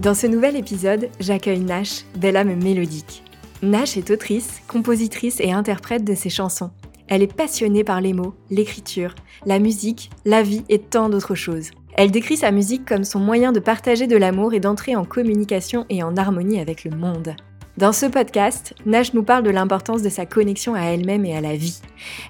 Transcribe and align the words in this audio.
Dans 0.00 0.14
ce 0.14 0.26
nouvel 0.26 0.56
épisode, 0.56 1.10
j'accueille 1.20 1.60
Nash, 1.60 2.06
belle 2.16 2.38
âme 2.38 2.54
mélodique. 2.54 3.22
Nash 3.62 3.98
est 3.98 4.10
autrice, 4.10 4.62
compositrice 4.66 5.40
et 5.40 5.52
interprète 5.52 6.04
de 6.04 6.14
ses 6.14 6.30
chansons. 6.30 6.70
Elle 7.08 7.22
est 7.22 7.30
passionnée 7.30 7.84
par 7.84 8.00
les 8.00 8.14
mots, 8.14 8.32
l'écriture, 8.48 9.14
la 9.44 9.58
musique, 9.58 10.08
la 10.24 10.42
vie 10.42 10.64
et 10.70 10.78
tant 10.78 11.10
d'autres 11.10 11.34
choses. 11.34 11.72
Elle 11.98 12.10
décrit 12.10 12.38
sa 12.38 12.50
musique 12.50 12.86
comme 12.86 13.04
son 13.04 13.18
moyen 13.18 13.52
de 13.52 13.60
partager 13.60 14.06
de 14.06 14.16
l'amour 14.16 14.54
et 14.54 14.60
d'entrer 14.60 14.96
en 14.96 15.04
communication 15.04 15.84
et 15.90 16.02
en 16.02 16.16
harmonie 16.16 16.60
avec 16.60 16.84
le 16.84 16.92
monde. 16.92 17.36
Dans 17.76 17.92
ce 17.92 18.04
podcast, 18.04 18.74
Nash 18.84 19.14
nous 19.14 19.22
parle 19.22 19.44
de 19.44 19.50
l'importance 19.50 20.02
de 20.02 20.08
sa 20.08 20.26
connexion 20.26 20.74
à 20.74 20.82
elle-même 20.82 21.24
et 21.24 21.36
à 21.36 21.40
la 21.40 21.56
vie. 21.56 21.80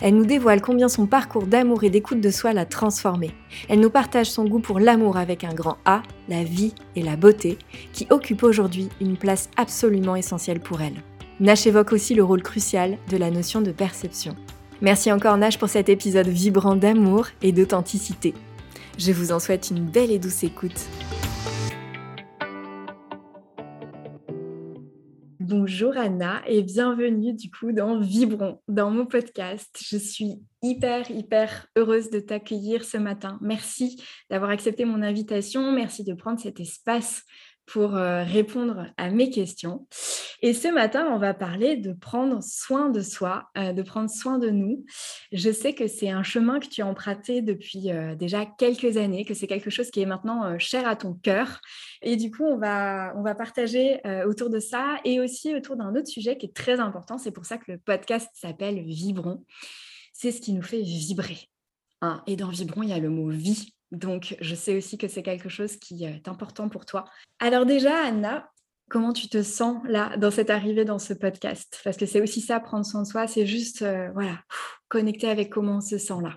Elle 0.00 0.14
nous 0.14 0.26
dévoile 0.26 0.60
combien 0.60 0.88
son 0.88 1.06
parcours 1.06 1.46
d'amour 1.46 1.82
et 1.82 1.90
d'écoute 1.90 2.20
de 2.20 2.30
soi 2.30 2.52
l'a 2.52 2.66
transformée. 2.66 3.32
Elle 3.68 3.80
nous 3.80 3.90
partage 3.90 4.30
son 4.30 4.44
goût 4.44 4.60
pour 4.60 4.78
l'amour 4.78 5.16
avec 5.16 5.42
un 5.42 5.54
grand 5.54 5.78
A, 5.86 6.02
la 6.28 6.44
vie 6.44 6.74
et 6.94 7.02
la 7.02 7.16
beauté, 7.16 7.58
qui 7.92 8.06
occupent 8.10 8.42
aujourd'hui 8.42 8.90
une 9.00 9.16
place 9.16 9.48
absolument 9.56 10.14
essentielle 10.14 10.60
pour 10.60 10.82
elle. 10.82 11.02
Nash 11.40 11.66
évoque 11.66 11.92
aussi 11.92 12.14
le 12.14 12.22
rôle 12.22 12.42
crucial 12.42 12.98
de 13.08 13.16
la 13.16 13.30
notion 13.30 13.62
de 13.62 13.72
perception. 13.72 14.36
Merci 14.82 15.10
encore 15.10 15.38
Nash 15.38 15.58
pour 15.58 15.70
cet 15.70 15.88
épisode 15.88 16.28
vibrant 16.28 16.76
d'amour 16.76 17.28
et 17.42 17.52
d'authenticité. 17.52 18.34
Je 18.98 19.12
vous 19.12 19.32
en 19.32 19.38
souhaite 19.38 19.70
une 19.70 19.86
belle 19.86 20.10
et 20.10 20.18
douce 20.18 20.44
écoute. 20.44 20.86
Bonjour 25.70 25.96
Anna 25.96 26.42
et 26.48 26.62
bienvenue 26.62 27.32
du 27.32 27.48
coup 27.48 27.70
dans 27.70 28.00
Vibron, 28.00 28.60
dans 28.66 28.90
mon 28.90 29.06
podcast. 29.06 29.78
Je 29.80 29.98
suis 29.98 30.42
hyper, 30.62 31.08
hyper 31.12 31.68
heureuse 31.76 32.10
de 32.10 32.18
t'accueillir 32.18 32.84
ce 32.84 32.96
matin. 32.96 33.38
Merci 33.40 34.02
d'avoir 34.30 34.50
accepté 34.50 34.84
mon 34.84 35.00
invitation. 35.00 35.70
Merci 35.70 36.02
de 36.02 36.12
prendre 36.12 36.40
cet 36.40 36.58
espace 36.58 37.22
pour 37.70 37.94
euh, 37.94 38.24
répondre 38.24 38.86
à 38.96 39.10
mes 39.10 39.30
questions. 39.30 39.86
Et 40.42 40.54
ce 40.54 40.66
matin, 40.66 41.08
on 41.12 41.18
va 41.18 41.34
parler 41.34 41.76
de 41.76 41.92
prendre 41.92 42.42
soin 42.42 42.90
de 42.90 43.00
soi, 43.00 43.48
euh, 43.56 43.72
de 43.72 43.82
prendre 43.82 44.10
soin 44.10 44.38
de 44.38 44.50
nous. 44.50 44.84
Je 45.30 45.52
sais 45.52 45.72
que 45.72 45.86
c'est 45.86 46.10
un 46.10 46.24
chemin 46.24 46.58
que 46.58 46.66
tu 46.66 46.82
as 46.82 46.86
emprunté 46.86 47.42
depuis 47.42 47.92
euh, 47.92 48.16
déjà 48.16 48.44
quelques 48.44 48.96
années, 48.96 49.24
que 49.24 49.34
c'est 49.34 49.46
quelque 49.46 49.70
chose 49.70 49.90
qui 49.92 50.00
est 50.00 50.06
maintenant 50.06 50.58
cher 50.58 50.88
à 50.88 50.96
ton 50.96 51.14
cœur. 51.14 51.60
Et 52.02 52.16
du 52.16 52.32
coup, 52.32 52.44
on 52.44 52.58
va, 52.58 53.12
on 53.16 53.22
va 53.22 53.36
partager 53.36 54.00
autour 54.26 54.50
de 54.50 54.58
ça 54.58 54.96
et 55.04 55.20
aussi 55.20 55.54
autour 55.54 55.76
d'un 55.76 55.94
autre 55.94 56.08
sujet 56.08 56.36
qui 56.36 56.46
est 56.46 56.54
très 56.54 56.80
important. 56.80 57.18
C'est 57.18 57.30
pour 57.30 57.44
ça 57.44 57.58
que 57.58 57.70
le 57.70 57.78
podcast 57.78 58.28
s'appelle 58.34 58.82
Vibron. 58.82 59.44
C'est 60.12 60.32
ce 60.32 60.40
qui 60.40 60.52
nous 60.52 60.62
fait 60.62 60.80
vibrer. 60.80 61.48
Hein. 62.00 62.22
Et 62.26 62.36
dans 62.36 62.48
Vibron, 62.48 62.82
il 62.82 62.88
y 62.88 62.92
a 62.92 62.98
le 62.98 63.10
mot 63.10 63.28
vie 63.28 63.74
donc, 63.92 64.36
je 64.40 64.54
sais 64.54 64.76
aussi 64.76 64.98
que 64.98 65.08
c'est 65.08 65.22
quelque 65.22 65.48
chose 65.48 65.76
qui 65.76 66.04
est 66.04 66.28
important 66.28 66.68
pour 66.68 66.86
toi. 66.86 67.04
Alors 67.40 67.66
déjà, 67.66 68.04
Anna, 68.04 68.50
comment 68.88 69.12
tu 69.12 69.28
te 69.28 69.42
sens 69.42 69.82
là 69.84 70.16
dans 70.16 70.30
cette 70.30 70.50
arrivée 70.50 70.84
dans 70.84 70.98
ce 70.98 71.12
podcast? 71.12 71.80
Parce 71.82 71.96
que 71.96 72.06
c'est 72.06 72.20
aussi 72.20 72.40
ça, 72.40 72.60
prendre 72.60 72.86
soin 72.86 73.02
de 73.02 73.06
soi, 73.06 73.26
c'est 73.26 73.46
juste, 73.46 73.82
euh, 73.82 74.10
voilà, 74.12 74.38
connecter 74.88 75.28
avec 75.28 75.50
comment 75.50 75.76
on 75.78 75.80
se 75.80 75.98
sent 75.98 76.20
là. 76.22 76.36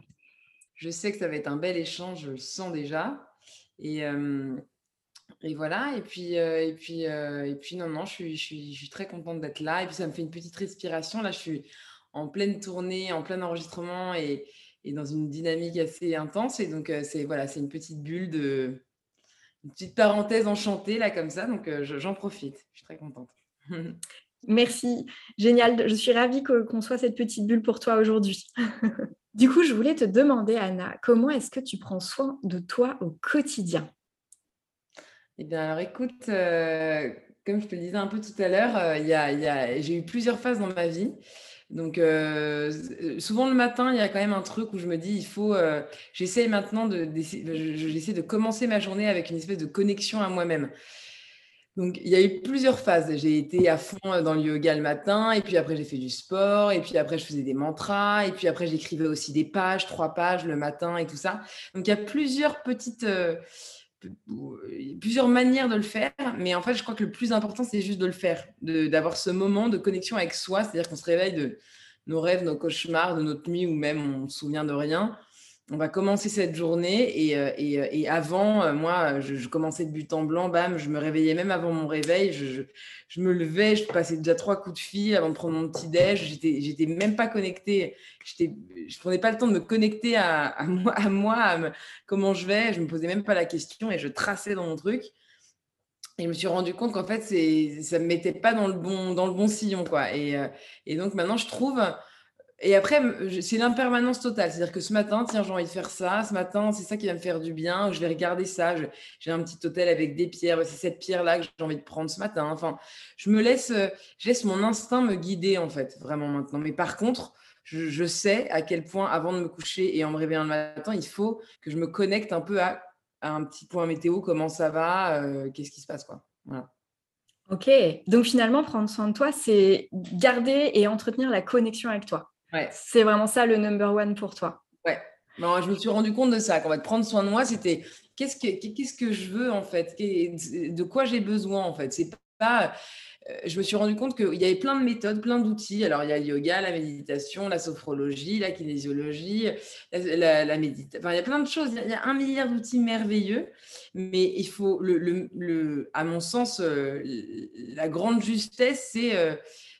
Je 0.75 0.89
sais 0.89 1.11
que 1.11 1.19
ça 1.19 1.27
va 1.27 1.35
être 1.35 1.47
un 1.47 1.57
bel 1.57 1.77
échange, 1.77 2.21
je 2.21 2.31
le 2.31 2.37
sens 2.37 2.73
déjà. 2.73 3.23
Et, 3.77 4.03
euh, 4.03 4.55
et 5.41 5.53
voilà, 5.53 5.93
et 5.95 6.01
puis, 6.01 6.37
euh, 6.37 6.65
et, 6.65 6.73
puis, 6.73 7.03
et 7.03 7.55
puis 7.61 7.75
non, 7.75 7.87
non, 7.87 8.05
je 8.05 8.13
suis, 8.13 8.35
je 8.35 8.43
suis, 8.43 8.73
je 8.73 8.79
suis 8.79 8.89
très 8.89 9.07
contente 9.07 9.41
d'être 9.41 9.59
là. 9.59 9.83
Et 9.83 9.85
puis 9.85 9.95
ça 9.95 10.07
me 10.07 10.11
fait 10.11 10.23
une 10.23 10.31
petite 10.31 10.55
respiration. 10.55 11.21
Là, 11.21 11.31
je 11.31 11.37
suis 11.37 11.71
en 12.13 12.27
pleine 12.27 12.59
tournée, 12.59 13.11
en 13.13 13.21
plein 13.21 13.41
enregistrement 13.41 14.15
et, 14.15 14.45
et 14.83 14.91
dans 14.91 15.05
une 15.05 15.29
dynamique 15.29 15.77
assez 15.77 16.15
intense. 16.15 16.59
Et 16.59 16.67
donc, 16.67 16.89
euh, 16.89 17.03
c'est 17.03 17.23
voilà, 17.25 17.47
c'est 17.47 17.59
une 17.59 17.69
petite 17.69 18.01
bulle 18.01 18.29
de. 18.29 18.83
Une 19.63 19.71
petite 19.71 19.95
parenthèse 19.95 20.45
enchantée, 20.45 20.97
là, 20.97 21.09
comme 21.09 21.29
ça. 21.29 21.45
Donc, 21.45 21.69
euh, 21.69 21.83
j'en 21.83 22.13
profite. 22.13 22.57
Je 22.73 22.79
suis 22.79 22.85
très 22.85 22.97
contente. 22.97 23.29
Merci. 24.47 25.05
Génial. 25.37 25.87
Je 25.87 25.95
suis 25.95 26.11
ravie 26.11 26.43
qu'on 26.43 26.81
soit 26.81 26.97
cette 26.97 27.15
petite 27.15 27.47
bulle 27.47 27.61
pour 27.61 27.79
toi 27.79 27.95
aujourd'hui. 27.95 28.45
du 29.33 29.49
coup, 29.49 29.63
je 29.63 29.73
voulais 29.73 29.95
te 29.95 30.03
demander, 30.03 30.57
Anna, 30.57 30.97
comment 31.01 31.29
est-ce 31.29 31.49
que 31.49 31.61
tu 31.61 31.77
prends 31.77 32.01
soin 32.01 32.39
de 32.43 32.59
toi 32.59 32.97
au 32.99 33.11
quotidien? 33.21 33.89
Eh 35.37 35.45
bien, 35.45 35.61
alors 35.61 35.79
écoute, 35.79 36.27
euh, 36.27 37.09
comme 37.45 37.61
je 37.61 37.67
te 37.67 37.75
le 37.75 37.81
disais 37.81 37.95
un 37.95 38.07
peu 38.07 38.19
tout 38.19 38.39
à 38.39 38.49
l'heure, 38.49 38.97
il 38.97 39.07
y 39.07 39.13
a, 39.13 39.79
j'ai 39.79 39.95
eu 39.95 40.03
plusieurs 40.03 40.39
phases 40.39 40.59
dans 40.59 40.73
ma 40.73 40.87
vie. 40.87 41.13
Donc, 41.69 41.97
euh, 41.97 42.71
souvent 43.19 43.47
le 43.47 43.55
matin, 43.55 43.91
il 43.91 43.97
y 43.97 44.01
a 44.01 44.07
quand 44.07 44.19
même 44.19 44.33
un 44.33 44.41
truc 44.41 44.73
où 44.73 44.77
je 44.77 44.87
me 44.87 44.97
dis, 44.97 45.15
il 45.15 45.25
faut. 45.25 45.55
Euh, 45.55 45.81
j'essaie 46.13 46.47
maintenant 46.47 46.87
de. 46.87 47.09
J'essaie 47.15 48.13
de 48.13 48.21
commencer 48.21 48.67
ma 48.67 48.79
journée 48.79 49.07
avec 49.07 49.29
une 49.29 49.37
espèce 49.37 49.57
de 49.57 49.65
connexion 49.65 50.21
à 50.21 50.29
moi-même. 50.29 50.69
Donc, 51.75 51.99
il 52.03 52.09
y 52.09 52.15
a 52.15 52.21
eu 52.21 52.41
plusieurs 52.41 52.77
phases. 52.77 53.15
J'ai 53.17 53.39
été 53.39 53.67
à 53.67 53.77
fond 53.77 53.97
dans 54.03 54.35
le 54.35 54.41
yoga 54.41 54.75
le 54.75 54.81
matin, 54.81 55.31
et 55.31 55.41
puis 55.41 55.57
après, 55.57 55.75
j'ai 55.75 55.83
fait 55.83 55.97
du 55.97 56.09
sport, 56.09 56.71
et 56.71 56.81
puis 56.81 56.97
après, 56.97 57.17
je 57.17 57.25
faisais 57.25 57.41
des 57.41 57.55
mantras, 57.55 58.27
et 58.27 58.31
puis 58.31 58.47
après, 58.47 58.67
j'écrivais 58.67 59.07
aussi 59.07 59.33
des 59.33 59.45
pages, 59.45 59.87
trois 59.87 60.13
pages 60.13 60.45
le 60.45 60.55
matin 60.55 60.97
et 60.97 61.07
tout 61.07 61.17
ça. 61.17 61.41
Donc, 61.73 61.87
il 61.87 61.89
y 61.89 61.93
a 61.93 61.97
plusieurs 61.97 62.61
petites. 62.61 63.03
Euh, 63.03 63.35
plusieurs 64.99 65.27
manières 65.27 65.69
de 65.69 65.75
le 65.75 65.81
faire, 65.81 66.11
mais 66.37 66.55
en 66.55 66.61
fait, 66.61 66.73
je 66.73 66.83
crois 66.83 66.95
que 66.95 67.03
le 67.03 67.11
plus 67.11 67.31
important, 67.31 67.63
c'est 67.63 67.81
juste 67.81 67.99
de 67.99 68.05
le 68.05 68.11
faire, 68.11 68.43
d'avoir 68.61 69.17
ce 69.17 69.29
moment 69.29 69.69
de 69.69 69.77
connexion 69.77 70.17
avec 70.17 70.33
soi, 70.33 70.63
c'est-à-dire 70.63 70.89
qu'on 70.89 70.95
se 70.95 71.05
réveille 71.05 71.33
de 71.33 71.57
nos 72.07 72.19
rêves, 72.19 72.43
nos 72.43 72.55
cauchemars, 72.55 73.15
de 73.15 73.21
notre 73.21 73.49
nuit, 73.49 73.65
ou 73.65 73.73
même 73.73 74.23
on 74.23 74.27
se 74.27 74.39
souvient 74.39 74.65
de 74.65 74.73
rien, 74.73 75.17
on 75.71 75.77
va 75.77 75.87
commencer 75.87 76.27
cette 76.27 76.55
journée 76.55 77.25
et, 77.25 77.37
euh, 77.37 77.51
euh, 77.57 78.03
avant, 78.09 78.63
euh, 78.63 78.73
moi, 78.73 79.21
je, 79.21 79.47
commençais 79.47 79.85
de 79.85 79.91
but 79.91 80.11
en 80.11 80.23
blanc, 80.23 80.49
bam, 80.49 80.77
je 80.77 80.89
me 80.89 80.99
réveillais 80.99 81.35
même 81.35 81.51
avant 81.51 81.71
mon 81.71 81.87
réveil, 81.87 82.33
je, 82.33 82.63
je, 83.07 83.21
me 83.21 83.31
levais, 83.31 83.77
je 83.77 83.85
passais 83.85 84.17
déjà 84.17 84.35
trois 84.35 84.61
coups 84.61 84.75
de 84.75 84.79
fil 84.79 85.15
avant 85.15 85.29
de 85.29 85.33
prendre 85.33 85.57
mon 85.57 85.69
petit 85.69 85.87
déj, 85.87 86.21
j'étais, 86.21 86.59
j'étais 86.59 86.85
même 86.85 87.15
pas 87.15 87.27
connectée, 87.27 87.95
j'étais, 88.25 88.53
je 88.87 88.99
prenais 88.99 89.19
pas 89.19 89.31
le 89.31 89.37
temps 89.37 89.47
de 89.47 89.53
me 89.53 89.61
connecter 89.61 90.17
à, 90.17 90.47
à 90.47 90.65
moi, 90.65 90.93
à 90.93 91.09
moi 91.09 91.71
comment 92.07 92.33
je 92.33 92.45
vais, 92.45 92.73
je 92.73 92.81
me 92.81 92.87
posais 92.87 93.07
même 93.07 93.23
pas 93.23 93.33
la 93.33 93.45
question 93.45 93.89
et 93.89 93.97
je 93.97 94.09
traçais 94.09 94.55
dans 94.55 94.65
mon 94.65 94.75
truc. 94.75 95.03
Et 96.19 96.23
je 96.23 96.27
me 96.27 96.33
suis 96.33 96.45
rendu 96.45 96.75
compte 96.75 96.93
qu'en 96.93 97.07
fait, 97.07 97.23
c'est, 97.23 97.81
ça 97.81 97.97
me 97.97 98.05
mettait 98.05 98.33
pas 98.33 98.53
dans 98.53 98.67
le 98.67 98.73
bon, 98.73 99.15
dans 99.15 99.25
le 99.25 99.33
bon 99.33 99.47
sillon, 99.47 99.83
quoi. 99.83 100.15
Et, 100.15 100.39
et 100.85 100.95
donc 100.95 101.15
maintenant, 101.15 101.37
je 101.37 101.47
trouve 101.47 101.81
et 102.63 102.75
après, 102.75 103.01
c'est 103.41 103.57
l'impermanence 103.57 104.21
totale. 104.21 104.49
C'est-à-dire 104.49 104.71
que 104.71 104.79
ce 104.79 104.93
matin, 104.93 105.25
tiens, 105.29 105.43
j'ai 105.43 105.51
envie 105.51 105.65
de 105.65 105.69
faire 105.69 105.89
ça. 105.89 106.23
Ce 106.23 106.33
matin, 106.33 106.71
c'est 106.71 106.83
ça 106.83 106.95
qui 106.95 107.07
va 107.07 107.13
me 107.13 107.19
faire 107.19 107.41
du 107.41 107.53
bien. 107.53 107.91
Je 107.91 107.99
vais 107.99 108.07
regarder 108.07 108.45
ça. 108.45 108.75
J'ai 109.19 109.31
un 109.31 109.43
petit 109.43 109.57
hôtel 109.67 109.89
avec 109.89 110.15
des 110.15 110.27
pierres. 110.27 110.59
C'est 110.63 110.77
cette 110.77 110.99
pierre-là 110.99 111.39
que 111.39 111.43
j'ai 111.45 111.63
envie 111.63 111.75
de 111.75 111.83
prendre 111.83 112.09
ce 112.09 112.19
matin. 112.19 112.45
Enfin, 112.45 112.77
je 113.17 113.29
me 113.29 113.41
laisse, 113.41 113.71
euh, 113.71 113.89
je 114.17 114.29
laisse 114.29 114.45
mon 114.45 114.63
instinct 114.63 115.01
me 115.01 115.15
guider, 115.15 115.57
en 115.57 115.69
fait, 115.69 115.97
vraiment 115.99 116.29
maintenant. 116.29 116.59
Mais 116.59 116.71
par 116.71 116.95
contre, 116.95 117.33
je, 117.63 118.05
sais 118.05 118.49
à 118.49 118.61
quel 118.61 118.85
point, 118.85 119.07
avant 119.07 119.33
de 119.33 119.39
me 119.39 119.49
coucher 119.49 119.97
et 119.97 120.05
en 120.05 120.11
me 120.11 120.17
réveillant 120.17 120.43
le 120.43 120.49
matin, 120.49 120.95
il 120.95 121.05
faut 121.05 121.41
que 121.61 121.69
je 121.69 121.77
me 121.77 121.87
connecte 121.87 122.31
un 122.31 122.41
peu 122.41 122.61
à, 122.61 122.81
un 123.21 123.43
petit 123.43 123.65
point 123.65 123.85
météo. 123.85 124.21
Comment 124.21 124.49
ça 124.49 124.69
va 124.69 125.21
euh, 125.21 125.49
Qu'est-ce 125.51 125.71
qui 125.71 125.81
se 125.81 125.87
passe, 125.87 126.05
quoi. 126.05 126.23
Ok, 127.49 127.69
donc 128.07 128.23
finalement, 128.23 128.63
prendre 128.63 128.89
soin 128.89 129.09
de 129.09 129.13
toi, 129.13 129.31
c'est 129.31 129.89
garder 129.91 130.71
et 130.73 130.87
entretenir 130.87 131.29
la 131.29 131.41
connexion 131.41 131.89
avec 131.89 132.05
toi. 132.05 132.32
C'est 132.71 133.03
vraiment 133.03 133.27
ça 133.27 133.45
le 133.45 133.57
number 133.57 133.93
one 133.93 134.15
pour 134.15 134.35
toi. 134.35 134.63
Ouais. 134.85 134.99
Non, 135.39 135.61
je 135.61 135.69
me 135.69 135.75
suis 135.75 135.89
rendu 135.89 136.13
compte 136.13 136.31
de 136.31 136.39
ça. 136.39 136.59
Qu'on 136.59 136.69
va 136.69 136.77
te 136.77 136.83
prendre 136.83 137.05
soin 137.05 137.23
de 137.23 137.29
moi, 137.29 137.45
c'était 137.45 137.83
qu'est-ce 138.15 138.35
que, 138.37 138.73
qu'est-ce 138.73 138.93
que 138.93 139.11
je 139.11 139.31
veux 139.31 139.51
en 139.51 139.63
fait? 139.63 139.95
De 139.97 140.83
quoi 140.83 141.05
j'ai 141.05 141.19
besoin 141.19 141.63
en 141.63 141.73
fait? 141.73 141.91
C'est 141.91 142.09
pas, 142.37 142.73
je 143.45 143.57
me 143.57 143.63
suis 143.63 143.75
rendu 143.75 143.95
compte 143.95 144.15
qu'il 144.15 144.39
y 144.39 144.45
avait 144.45 144.55
plein 144.55 144.79
de 144.79 144.83
méthodes, 144.83 145.21
plein 145.21 145.39
d'outils. 145.39 145.83
Alors, 145.85 146.03
il 146.03 146.09
y 146.09 146.13
a 146.13 146.19
le 146.19 146.25
yoga, 146.25 146.61
la 146.61 146.71
méditation, 146.71 147.49
la 147.49 147.57
sophrologie, 147.57 148.39
la 148.39 148.51
kinésiologie, 148.51 149.47
la, 149.91 150.57
méditation. 150.57 150.99
Enfin, 150.99 151.13
il 151.13 151.15
y 151.15 151.19
a 151.19 151.23
plein 151.23 151.39
de 151.39 151.47
choses. 151.47 151.71
Il 151.83 151.89
y 151.89 151.93
a 151.93 152.05
un 152.05 152.13
milliard 152.13 152.49
d'outils 152.49 152.79
merveilleux. 152.79 153.47
Mais 153.93 154.33
il 154.35 154.47
faut, 154.47 154.79
le, 154.81 155.89
à 155.93 156.03
mon 156.03 156.19
sens, 156.19 156.61
la 156.61 157.87
grande 157.87 158.23
justesse, 158.23 158.89
c'est 158.91 159.13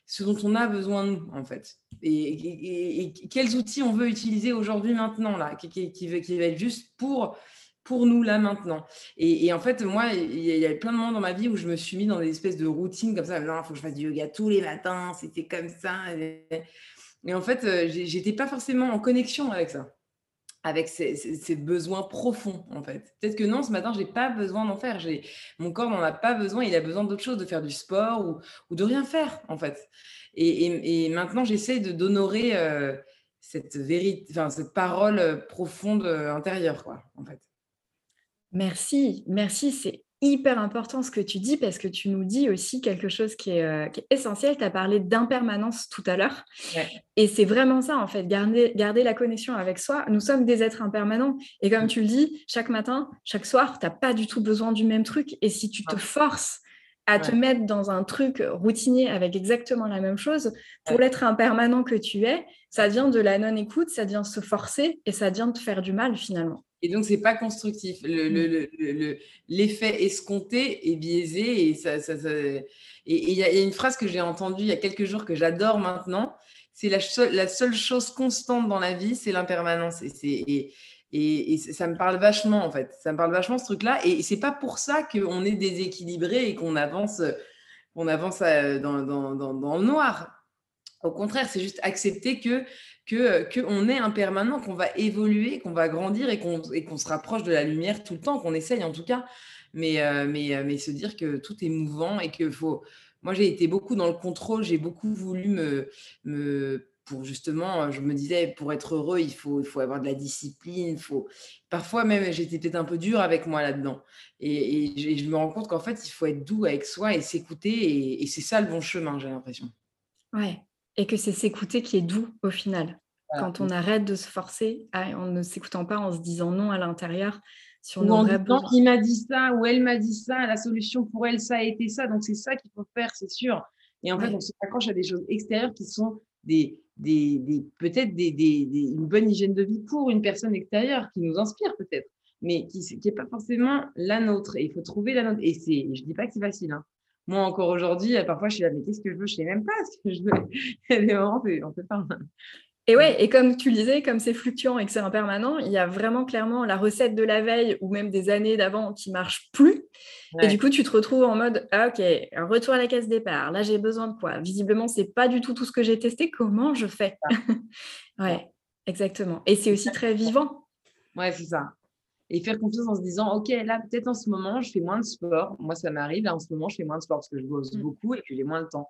ce 0.06 0.22
dont 0.22 0.36
on 0.42 0.54
a 0.54 0.66
besoin, 0.66 1.04
nous, 1.04 1.28
en 1.32 1.44
fait. 1.44 1.76
Et, 2.02 3.12
quels 3.30 3.56
outils 3.56 3.82
on 3.82 3.92
veut 3.92 4.08
utiliser 4.08 4.52
aujourd'hui, 4.52 4.94
maintenant, 4.94 5.36
là, 5.36 5.54
qui, 5.54 5.68
qui, 5.68 5.90
qui, 5.92 6.38
va 6.38 6.44
être 6.44 6.58
juste 6.58 6.92
pour 6.96 7.36
pour 7.84 8.06
nous 8.06 8.22
là 8.22 8.38
maintenant. 8.38 8.86
Et, 9.18 9.52
en 9.52 9.60
fait, 9.60 9.82
moi, 9.82 10.14
il 10.14 10.40
y, 10.40 10.64
a 10.64 10.74
plein 10.74 10.90
de 10.90 10.96
moments 10.96 11.12
dans 11.12 11.20
ma 11.20 11.34
vie 11.34 11.48
où 11.48 11.56
je 11.56 11.68
me 11.68 11.76
suis 11.76 11.98
mis 11.98 12.06
dans 12.06 12.18
des 12.18 12.30
espèces 12.30 12.56
de 12.56 12.66
routines 12.66 13.14
comme 13.14 13.26
ça. 13.26 13.38
Non, 13.40 13.60
il 13.60 13.64
faut 13.64 13.74
que 13.74 13.76
je 13.76 13.82
fasse 13.82 13.94
du 13.94 14.04
yoga 14.08 14.26
tous 14.28 14.48
les 14.48 14.62
matins, 14.62 15.12
c'était 15.12 15.46
comme 15.46 15.68
ça. 15.68 15.98
Et 16.16 17.34
en 17.34 17.40
fait, 17.40 17.64
euh, 17.64 17.88
j'étais 17.88 18.32
pas 18.32 18.46
forcément 18.46 18.86
en 18.86 18.98
connexion 18.98 19.52
avec 19.52 19.70
ça, 19.70 19.94
avec 20.64 20.88
ces, 20.88 21.56
besoins 21.56 22.02
profonds 22.02 22.64
en 22.70 22.82
fait. 22.82 23.14
Peut-être 23.20 23.36
que 23.36 23.44
non, 23.44 23.62
ce 23.62 23.70
matin, 23.70 23.92
j'ai 23.94 24.06
pas 24.06 24.30
besoin 24.30 24.64
d'en 24.64 24.76
faire. 24.76 24.98
Mon 25.58 25.72
corps 25.72 25.90
n'en 25.90 26.02
a 26.02 26.10
pas 26.10 26.32
besoin, 26.32 26.64
il 26.64 26.74
a 26.74 26.80
besoin 26.80 27.04
d'autre 27.04 27.22
chose, 27.22 27.36
de 27.36 27.44
faire 27.44 27.62
du 27.62 27.70
sport 27.70 28.40
ou, 28.70 28.74
de 28.74 28.82
rien 28.82 29.04
faire 29.04 29.40
en 29.48 29.58
fait. 29.58 29.88
Et, 30.34 31.08
maintenant, 31.10 31.44
j'essaie 31.44 31.78
d'honorer 31.78 32.56
euh, 32.56 32.96
cette 33.40 33.76
vérité, 33.76 34.32
cette 34.48 34.72
parole 34.72 35.18
euh, 35.18 35.36
profonde 35.36 36.06
intérieure, 36.06 36.82
quoi, 36.82 37.04
en 37.14 37.24
fait. 37.24 37.38
Merci, 38.50 39.24
merci. 39.26 39.70
C'est 39.70 40.03
hyper 40.24 40.58
important 40.58 41.02
ce 41.02 41.10
que 41.10 41.20
tu 41.20 41.38
dis 41.38 41.56
parce 41.56 41.78
que 41.78 41.88
tu 41.88 42.08
nous 42.08 42.24
dis 42.24 42.48
aussi 42.48 42.80
quelque 42.80 43.08
chose 43.08 43.36
qui 43.36 43.50
est, 43.50 43.62
euh, 43.62 43.88
essentiel. 44.10 44.56
Tu 44.56 44.64
as 44.64 44.70
parlé 44.70 44.98
d'impermanence 45.00 45.88
tout 45.88 46.02
à 46.06 46.16
l'heure. 46.16 46.44
Et 47.16 47.28
c'est 47.28 47.44
vraiment 47.44 47.82
ça, 47.82 47.98
en 47.98 48.06
fait, 48.06 48.26
garder, 48.26 48.72
garder 48.74 49.02
la 49.02 49.14
connexion 49.14 49.54
avec 49.54 49.78
soi. 49.78 50.04
Nous 50.08 50.20
sommes 50.20 50.44
des 50.44 50.62
êtres 50.62 50.82
impermanents. 50.82 51.36
Et 51.60 51.70
comme 51.70 51.86
tu 51.86 52.00
le 52.00 52.06
dis, 52.06 52.44
chaque 52.48 52.68
matin, 52.68 53.10
chaque 53.24 53.46
soir, 53.46 53.78
tu 53.78 53.86
n'as 53.86 53.90
pas 53.90 54.14
du 54.14 54.26
tout 54.26 54.42
besoin 54.42 54.72
du 54.72 54.84
même 54.84 55.04
truc. 55.04 55.36
Et 55.42 55.48
si 55.48 55.70
tu 55.70 55.84
te 55.84 55.96
forces 55.96 56.60
à 57.06 57.18
te 57.18 57.34
mettre 57.34 57.66
dans 57.66 57.90
un 57.90 58.02
truc 58.02 58.42
routinier 58.52 59.10
avec 59.10 59.36
exactement 59.36 59.86
la 59.86 60.00
même 60.00 60.16
chose, 60.16 60.52
pour 60.84 60.98
l'être 60.98 61.22
impermanent 61.22 61.82
que 61.82 61.94
tu 61.94 62.24
es, 62.24 62.46
ça 62.70 62.88
vient 62.88 63.08
de 63.08 63.20
la 63.20 63.38
non-écoute, 63.38 63.90
ça 63.90 64.04
vient 64.04 64.24
se 64.24 64.40
forcer 64.40 65.00
et 65.04 65.12
ça 65.12 65.30
vient 65.30 65.52
te 65.52 65.58
faire 65.58 65.82
du 65.82 65.92
mal 65.92 66.16
finalement. 66.16 66.64
Et 66.84 66.90
donc, 66.90 67.06
c'est 67.06 67.16
pas 67.16 67.34
constructif. 67.34 68.02
L'effet 68.02 68.68
le, 68.78 69.16
le, 69.48 70.02
escompté 70.02 70.92
est 70.92 70.96
biaisé. 70.96 71.70
Et 71.70 71.74
ça, 71.74 71.98
ça, 71.98 72.12
et 72.26 72.66
il 73.06 73.32
y, 73.32 73.42
a 73.42 73.50
une 73.50 73.72
phrase 73.72 73.96
que 73.96 74.06
j'ai 74.06 74.20
entendue 74.20 74.64
il 74.64 74.68
y 74.68 74.72
a 74.72 74.76
quelques 74.76 75.06
jours 75.06 75.24
que 75.24 75.34
j'adore 75.34 75.78
maintenant. 75.78 76.36
C'est 76.74 76.90
la, 76.90 76.98
la, 77.30 77.48
seule 77.48 77.74
chose 77.74 78.10
constante 78.10 78.68
dans 78.68 78.80
la 78.80 78.92
vie, 78.92 79.16
c'est 79.16 79.32
l'impermanence. 79.32 80.02
Et, 80.02 80.74
et, 81.10 81.54
et, 81.54 81.56
ça 81.56 81.86
me 81.86 81.96
parle 81.96 82.18
vachement, 82.18 82.66
en 82.66 82.70
fait. 82.70 82.94
Ça 83.02 83.12
me 83.12 83.16
parle 83.16 83.32
vachement, 83.32 83.56
ce 83.56 83.64
truc-là. 83.64 84.04
Et 84.04 84.22
c'est 84.22 84.40
pas 84.40 84.52
pour 84.52 84.76
ça 84.76 85.04
qu'on 85.04 85.42
est 85.42 85.52
déséquilibré 85.52 86.50
et 86.50 86.54
qu'on 86.54 86.76
avance, 86.76 87.22
on 87.94 88.08
avance 88.08 88.42
euh, 88.42 88.78
dans, 88.78 89.00
dans, 89.00 89.34
dans, 89.34 89.54
dans 89.54 89.78
le 89.78 89.86
noir. 89.86 90.33
Au 91.04 91.10
contraire, 91.10 91.48
c'est 91.48 91.60
juste 91.60 91.78
accepter 91.82 92.40
que 92.40 92.64
qu'on 93.06 93.88
est 93.88 93.98
impermanent, 93.98 94.60
qu'on 94.60 94.74
va 94.74 94.88
évoluer, 94.96 95.60
qu'on 95.60 95.72
va 95.72 95.88
grandir 95.88 96.30
et 96.30 96.40
qu'on 96.40 96.96
se 96.96 97.08
rapproche 97.08 97.42
de 97.42 97.52
la 97.52 97.62
lumière 97.62 98.02
tout 98.02 98.14
le 98.14 98.20
temps, 98.20 98.38
qu'on 98.40 98.54
essaye 98.54 98.82
en 98.82 98.92
tout 98.92 99.04
cas, 99.04 99.26
mais, 99.74 100.00
euh, 100.00 100.26
mais, 100.26 100.56
euh, 100.56 100.64
mais 100.64 100.78
se 100.78 100.90
dire 100.90 101.16
que 101.16 101.36
tout 101.36 101.62
est 101.62 101.68
mouvant 101.68 102.18
et 102.18 102.30
que 102.30 102.50
faut. 102.50 102.82
Moi, 103.22 103.34
j'ai 103.34 103.46
été 103.46 103.68
beaucoup 103.68 103.94
dans 103.94 104.06
le 104.06 104.14
contrôle, 104.14 104.64
j'ai 104.64 104.78
beaucoup 104.78 105.12
voulu 105.14 105.48
me, 105.48 105.90
me 106.24 106.88
pour 107.04 107.24
justement, 107.24 107.90
je 107.90 108.00
me 108.00 108.14
disais, 108.14 108.54
pour 108.56 108.72
être 108.72 108.94
heureux, 108.94 109.20
il 109.20 109.32
faut, 109.32 109.60
il 109.60 109.66
faut 109.66 109.80
avoir 109.80 110.00
de 110.00 110.06
la 110.06 110.14
discipline. 110.14 110.98
Faut... 110.98 111.28
Parfois 111.68 112.04
même, 112.04 112.32
j'étais 112.32 112.58
peut-être 112.58 112.76
un 112.76 112.84
peu 112.84 112.98
dure 112.98 113.20
avec 113.20 113.46
moi 113.46 113.62
là-dedans. 113.62 114.02
Et, 114.40 115.16
je 115.18 115.26
me 115.26 115.36
rends 115.36 115.50
compte 115.50 115.68
qu'en 115.68 115.80
fait, 115.80 116.06
il 116.06 116.10
faut 116.10 116.26
être 116.26 116.44
doux 116.44 116.64
avec 116.64 116.84
soi 116.84 117.14
et 117.14 117.20
s'écouter. 117.20 117.70
Et, 117.70 118.22
et 118.22 118.26
c'est 118.26 118.40
ça 118.40 118.60
le 118.60 118.68
bon 118.68 118.80
chemin, 118.80 119.18
j'ai 119.18 119.28
l'impression. 119.28 119.70
Ouais, 120.32 120.60
et 120.96 121.06
que 121.06 121.16
c'est 121.16 121.32
s'écouter 121.32 121.82
qui 121.82 121.96
est 121.96 122.02
doux 122.02 122.28
au 122.42 122.50
final. 122.50 122.98
Quand 123.38 123.60
on 123.60 123.68
arrête 123.68 124.04
de 124.04 124.14
se 124.14 124.28
forcer 124.28 124.88
en 124.92 125.26
ne 125.26 125.42
s'écoutant 125.42 125.84
pas, 125.84 125.98
en 125.98 126.12
se 126.12 126.20
disant 126.20 126.52
non 126.52 126.70
à 126.70 126.78
l'intérieur 126.78 127.40
sur 127.82 128.02
ou 128.02 128.04
nos 128.04 128.14
en 128.14 128.26
il 128.72 128.84
m'a 128.84 128.96
dit 128.96 129.16
ça 129.16 129.52
ou 129.54 129.66
elle 129.66 129.82
m'a 129.82 129.98
dit 129.98 130.14
ça, 130.14 130.46
la 130.46 130.56
solution 130.56 131.04
pour 131.04 131.26
elle, 131.26 131.40
ça 131.40 131.56
a 131.56 131.62
été 131.62 131.88
ça. 131.88 132.06
Donc 132.06 132.22
c'est 132.22 132.34
ça 132.34 132.56
qu'il 132.56 132.70
faut 132.74 132.86
faire, 132.94 133.10
c'est 133.14 133.30
sûr. 133.30 133.62
Et 134.04 134.12
en 134.12 134.20
fait, 134.20 134.32
on 134.32 134.40
se 134.40 134.52
raccroche 134.60 134.88
à 134.88 134.92
des 134.92 135.02
choses 135.02 135.24
extérieures 135.28 135.74
qui 135.74 135.84
sont 135.84 136.20
des, 136.44 136.78
des, 136.96 137.38
des 137.38 137.66
peut-être 137.78 138.14
des, 138.14 138.30
des, 138.30 138.68
une 138.72 139.06
bonne 139.06 139.30
hygiène 139.30 139.54
de 139.54 139.62
vie 139.62 139.80
pour 139.80 140.10
une 140.10 140.22
personne 140.22 140.54
extérieure 140.54 141.10
qui 141.12 141.20
nous 141.20 141.38
inspire 141.38 141.74
peut-être, 141.76 142.08
mais 142.40 142.66
qui 142.66 143.00
n'est 143.04 143.12
pas 143.12 143.26
forcément 143.26 143.84
la 143.96 144.20
nôtre. 144.20 144.56
Et 144.56 144.64
il 144.64 144.72
faut 144.72 144.82
trouver 144.82 145.14
la 145.14 145.24
nôtre. 145.24 145.40
Et 145.42 145.54
c'est, 145.54 145.88
je 145.92 146.04
dis 146.04 146.14
pas 146.14 146.26
que 146.26 146.34
c'est 146.34 146.40
facile. 146.40 146.72
Hein. 146.72 146.84
Moi, 147.26 147.40
encore 147.40 147.68
aujourd'hui, 147.68 148.16
parfois, 148.26 148.48
je 148.48 148.56
suis 148.56 148.62
là, 148.64 148.70
mais 148.70 148.82
qu'est-ce 148.84 149.00
que 149.00 149.10
je 149.10 149.16
veux? 149.16 149.26
Je 149.26 149.34
sais 149.34 149.44
même 149.44 149.64
pas 149.64 149.72
ce 149.84 149.98
que 150.02 150.14
je 150.14 150.22
veux. 150.22 150.48
Il 150.90 150.96
y 150.96 150.98
a 150.98 151.00
des 151.00 151.14
moments, 151.14 151.42
on 151.44 151.68
ne 151.68 151.74
sait 151.74 151.84
pas. 151.88 152.04
Et 152.86 152.96
ouais, 152.96 153.22
et 153.22 153.30
comme 153.30 153.56
tu 153.56 153.70
le 153.70 153.76
disais, 153.76 154.02
comme 154.02 154.18
c'est 154.18 154.34
fluctuant 154.34 154.78
et 154.78 154.84
que 154.84 154.92
c'est 154.92 155.00
impermanent, 155.00 155.58
il 155.58 155.72
y 155.72 155.78
a 155.78 155.86
vraiment 155.86 156.26
clairement 156.26 156.66
la 156.66 156.76
recette 156.76 157.14
de 157.14 157.22
la 157.22 157.40
veille 157.40 157.78
ou 157.80 157.90
même 157.90 158.10
des 158.10 158.28
années 158.28 158.58
d'avant 158.58 158.92
qui 158.92 159.10
marche 159.10 159.48
plus. 159.52 159.84
Et 160.42 160.48
du 160.48 160.58
coup, 160.58 160.68
tu 160.68 160.82
te 160.82 160.90
retrouves 160.90 161.22
en 161.24 161.34
mode 161.34 161.66
ah, 161.70 161.88
OK, 161.88 162.02
retour 162.36 162.74
à 162.74 162.78
la 162.78 162.86
caisse 162.86 163.08
départ. 163.08 163.52
Là, 163.52 163.62
j'ai 163.62 163.78
besoin 163.78 164.08
de 164.08 164.18
quoi? 164.18 164.38
Visiblement, 164.40 164.86
c'est 164.86 165.14
pas 165.14 165.28
du 165.28 165.40
tout 165.40 165.54
tout 165.54 165.64
ce 165.64 165.72
que 165.72 165.82
j'ai 165.82 165.98
testé. 165.98 166.30
Comment 166.30 166.74
je 166.74 166.86
fais? 166.86 167.16
Ouais, 168.16 168.48
exactement. 168.86 169.42
Et 169.44 169.56
c'est 169.56 169.72
aussi 169.72 169.90
très 169.90 170.14
vivant. 170.14 170.68
Ouais, 171.16 171.32
c'est 171.32 171.46
ça 171.46 171.72
et 172.30 172.40
faire 172.40 172.58
confiance 172.58 172.88
en 172.88 172.94
se 172.94 173.02
disant, 173.02 173.36
OK, 173.36 173.48
là, 173.48 173.80
peut-être 173.80 174.08
en 174.08 174.14
ce 174.14 174.30
moment, 174.30 174.60
je 174.60 174.70
fais 174.70 174.80
moins 174.80 174.98
de 174.98 175.04
sport. 175.04 175.56
Moi, 175.58 175.74
ça 175.74 175.90
m'arrive, 175.90 176.24
là, 176.24 176.34
en 176.34 176.38
ce 176.38 176.52
moment, 176.52 176.68
je 176.68 176.76
fais 176.76 176.84
moins 176.84 176.98
de 176.98 177.02
sport 177.02 177.18
parce 177.18 177.28
que 177.28 177.38
je 177.38 177.46
bosse 177.46 177.74
mmh. 177.74 177.82
beaucoup 177.82 178.14
et 178.14 178.18
que 178.18 178.34
j'ai 178.34 178.44
moins 178.44 178.62
de 178.62 178.68
temps. 178.68 178.88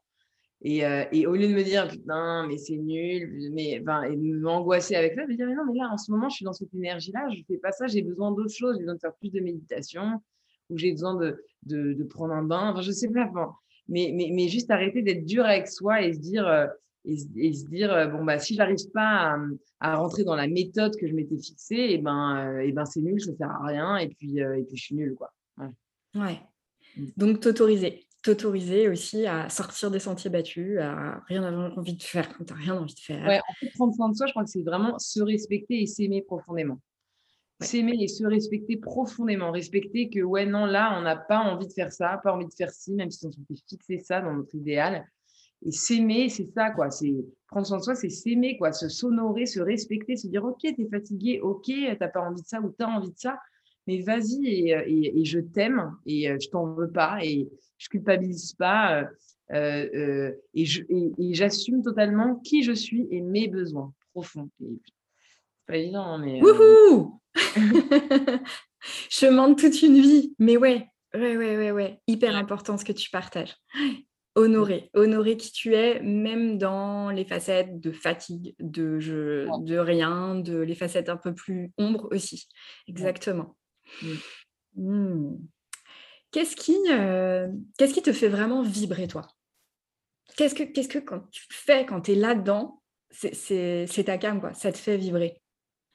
Et, 0.63 0.87
euh, 0.87 1.05
et, 1.13 1.27
au 1.27 1.35
lieu 1.35 1.49
de 1.49 1.53
me 1.53 1.63
dire, 1.63 1.89
putain, 1.89 2.47
mais 2.47 2.57
c'est 2.57 2.77
nul, 2.77 3.51
mais, 3.53 3.81
enfin, 3.83 4.05
et 4.05 4.17
de 4.17 4.39
m'angoisser 4.39 4.95
avec 4.95 5.15
ça, 5.15 5.27
me 5.27 5.35
dire, 5.35 5.47
mais 5.47 5.55
non, 5.55 5.65
mais 5.70 5.79
là, 5.79 5.91
en 5.93 5.99
ce 5.99 6.11
moment, 6.11 6.29
je 6.29 6.37
suis 6.37 6.44
dans 6.44 6.55
cette 6.55 6.73
énergie-là, 6.73 7.29
je 7.31 7.41
ne 7.41 7.44
fais 7.44 7.58
pas 7.58 7.73
ça, 7.73 7.87
j'ai 7.87 8.03
besoin 8.03 8.32
d'autre 8.32 8.55
chose, 8.55 8.77
j'ai 8.77 8.81
besoin 8.81 8.94
de 8.94 9.01
faire 9.01 9.15
plus 9.17 9.31
de 9.31 9.41
méditation, 9.41 10.23
ou 10.70 10.79
j'ai 10.79 10.93
besoin 10.93 11.17
de, 11.17 11.44
de, 11.65 11.93
de, 11.93 12.05
prendre 12.05 12.32
un 12.32 12.44
bain, 12.44 12.70
enfin, 12.70 12.81
je 12.81 12.93
sais 12.93 13.08
pas. 13.08 13.31
mais, 13.89 14.13
mais, 14.15 14.31
mais 14.32 14.49
juste 14.49 14.70
arrêter 14.70 15.03
d'être 15.03 15.27
dur 15.27 15.44
avec 15.44 15.69
soi 15.69 16.03
et 16.03 16.15
se 16.15 16.20
dire, 16.20 16.47
et, 17.05 17.53
se 17.53 17.67
dire 17.67 17.93
euh, 17.93 18.06
bon 18.06 18.25
bah 18.25 18.39
si 18.39 18.55
j'arrive 18.55 18.91
pas 18.93 19.37
à, 19.81 19.96
rentrer 19.96 20.25
dans 20.25 20.37
la 20.37 20.49
méthode 20.49 20.96
que 20.96 21.06
je 21.06 21.13
m'étais 21.13 21.39
fixée 21.39 21.75
et 21.75 21.94
eh 21.94 21.99
ben 21.99 22.37
et 22.37 22.46
euh, 22.46 22.67
eh 22.67 22.73
ben 22.73 22.84
c'est 22.84 23.01
nul 23.01 23.20
ça 23.20 23.34
sert 23.37 23.51
à 23.51 23.67
rien 23.67 23.96
et 23.99 24.08
puis 24.08 24.41
euh, 24.41 24.58
et 24.58 24.63
puis 24.63 24.77
je 24.77 24.84
suis 24.84 24.94
nulle 24.94 25.15
quoi. 25.15 25.32
Ouais, 26.15 26.41
mm. 26.96 27.06
donc 27.17 27.41
t'autoriser 27.41 28.06
t'autoriser 28.23 28.89
aussi 28.89 29.27
à 29.27 29.51
sortir 29.51 29.91
des 29.91 29.99
sentiers 29.99 30.31
battus 30.31 30.79
à 30.79 31.23
rien 31.29 31.43
avoir 31.44 31.77
envie 31.77 31.94
de 31.94 32.03
faire 32.03 32.34
quand 32.34 32.44
t'as 32.44 32.55
rien 32.55 32.75
envie 32.75 32.94
de 32.94 33.01
faire. 33.01 33.27
Ouais 33.27 33.39
en 33.39 33.55
fait 33.61 33.70
prendre 33.75 33.94
soin 33.94 34.08
de 34.08 34.17
soi 34.17 34.27
je 34.27 34.32
crois 34.32 34.44
que 34.44 34.51
c'est 34.51 34.63
vraiment 34.63 34.99
se 34.99 35.20
respecter 35.20 35.82
et 35.82 35.87
s'aimer 35.87 36.23
profondément. 36.23 36.81
S'aimer 37.61 37.96
et 38.01 38.08
se 38.08 38.25
respecter 38.27 38.77
profondément. 38.77 39.53
Respecter 39.53 40.11
que 40.11 40.20
ouais 40.20 40.44
non 40.44 40.67
là 40.67 40.99
on 40.99 41.03
n'a 41.03 41.17
pas 41.17 41.41
envie 41.41 41.67
de 41.67 41.73
faire 41.73 41.93
ça 41.93 42.19
pas 42.25 42.32
envie 42.32 42.46
de 42.46 42.55
faire 42.55 42.70
ci 42.70 42.94
même 42.94 43.11
si 43.11 43.27
on 43.27 43.31
s'était 43.31 43.61
fixé 43.69 43.99
ça 43.99 44.23
dans 44.23 44.32
notre 44.32 44.55
idéal 44.55 45.06
et 45.65 45.71
s'aimer, 45.71 46.29
c'est 46.29 46.51
ça, 46.55 46.71
quoi. 46.71 46.91
C'est 46.91 47.15
prendre 47.49 47.67
soin 47.67 47.79
de 47.79 47.83
soi, 47.83 47.94
c'est 47.94 48.11
s'aimer, 48.11 48.56
quoi. 48.56 48.73
Se 48.73 48.89
s'honorer, 48.89 49.47
se 49.47 49.61
respecter, 49.61 50.17
se 50.17 50.27
dire, 50.29 50.44
OK, 50.44 50.61
t'es 50.63 50.89
fatigué, 50.91 51.41
OK, 51.41 51.71
t'as 51.99 52.09
pas 52.09 52.21
envie 52.21 52.43
de 52.43 52.47
ça 52.47 52.61
ou 52.61 52.71
t'as 52.77 52.87
envie 52.87 53.11
de 53.11 53.19
ça, 53.19 53.39
mais 53.87 54.03
vas-y 54.03 54.47
et, 54.47 55.21
et, 55.21 55.25
je 55.25 55.39
t'aime 55.41 55.97
et 56.06 56.31
euh, 56.31 56.39
je 56.41 56.49
t'en 56.49 56.73
veux 56.73 56.91
pas 56.91 57.19
et 57.23 57.49
je 57.77 57.89
culpabilise 57.89 58.55
pas 58.55 59.03
euh, 59.53 59.89
euh, 59.94 60.33
et 60.55 61.35
j'assume 61.35 61.83
totalement 61.83 62.37
qui 62.37 62.63
je 62.63 62.73
suis 62.73 63.06
et 63.11 63.21
mes 63.21 63.49
besoins 63.49 63.93
profonds. 64.13 64.49
C'est 64.59 64.67
pas 65.67 65.77
évident, 65.77 66.05
hein, 66.05 66.19
mais. 66.19 66.41
Wouhou 66.43 67.21
Je 69.11 69.27
demande 69.27 69.59
toute 69.59 69.83
une 69.83 70.01
vie, 70.01 70.35
mais 70.39 70.56
ouais, 70.56 70.87
ouais, 71.15 71.37
ouais, 71.37 71.56
ouais, 71.56 71.73
ouais. 71.73 72.01
Hyper 72.06 72.37
important 72.37 72.77
ce 72.77 72.85
que 72.85 72.93
tu 72.93 73.11
partages. 73.11 73.55
Honorer, 74.36 74.91
honorer 74.94 75.36
qui 75.36 75.53
tu 75.53 75.74
es, 75.74 76.00
même 76.00 76.58
dans 76.58 77.10
les 77.10 77.24
facettes 77.24 77.79
de 77.79 77.93
fatigue, 77.93 78.56
de, 78.58 78.98
je, 78.98 79.46
de 79.62 79.79
rien, 79.79 80.34
de 80.34 80.58
les 80.58 80.74
facettes 80.74 81.08
un 81.08 81.17
peu 81.17 81.32
plus 81.32 81.72
ombres 81.79 82.08
aussi. 82.10 82.48
Exactement. 82.88 83.56
Mmh. 84.74 85.36
Qu'est-ce 86.32 86.56
qui, 86.56 86.76
euh, 86.91 87.48
qu'est-ce 87.79 87.94
qui 87.94 88.03
te 88.03 88.12
fait 88.12 88.29
vraiment 88.29 88.62
vibrer, 88.62 89.06
toi? 89.06 89.24
Qu'est-ce 90.36 90.56
que, 90.56 90.64
qu'est-ce 90.64 90.88
que 90.88 90.98
quand 90.98 91.31
tu 91.31 91.44
fais, 91.53 91.86
quand 91.86 92.00
tu 92.00 92.12
es 92.12 92.17
là-dedans, 92.17 92.82
c'est, 93.10 93.86
ta 94.05 94.19
cam, 94.19 94.41
quoi, 94.41 94.53
ça 94.53 94.72
te 94.72 94.79
fait 94.79 94.96
vibrer? 94.96 95.41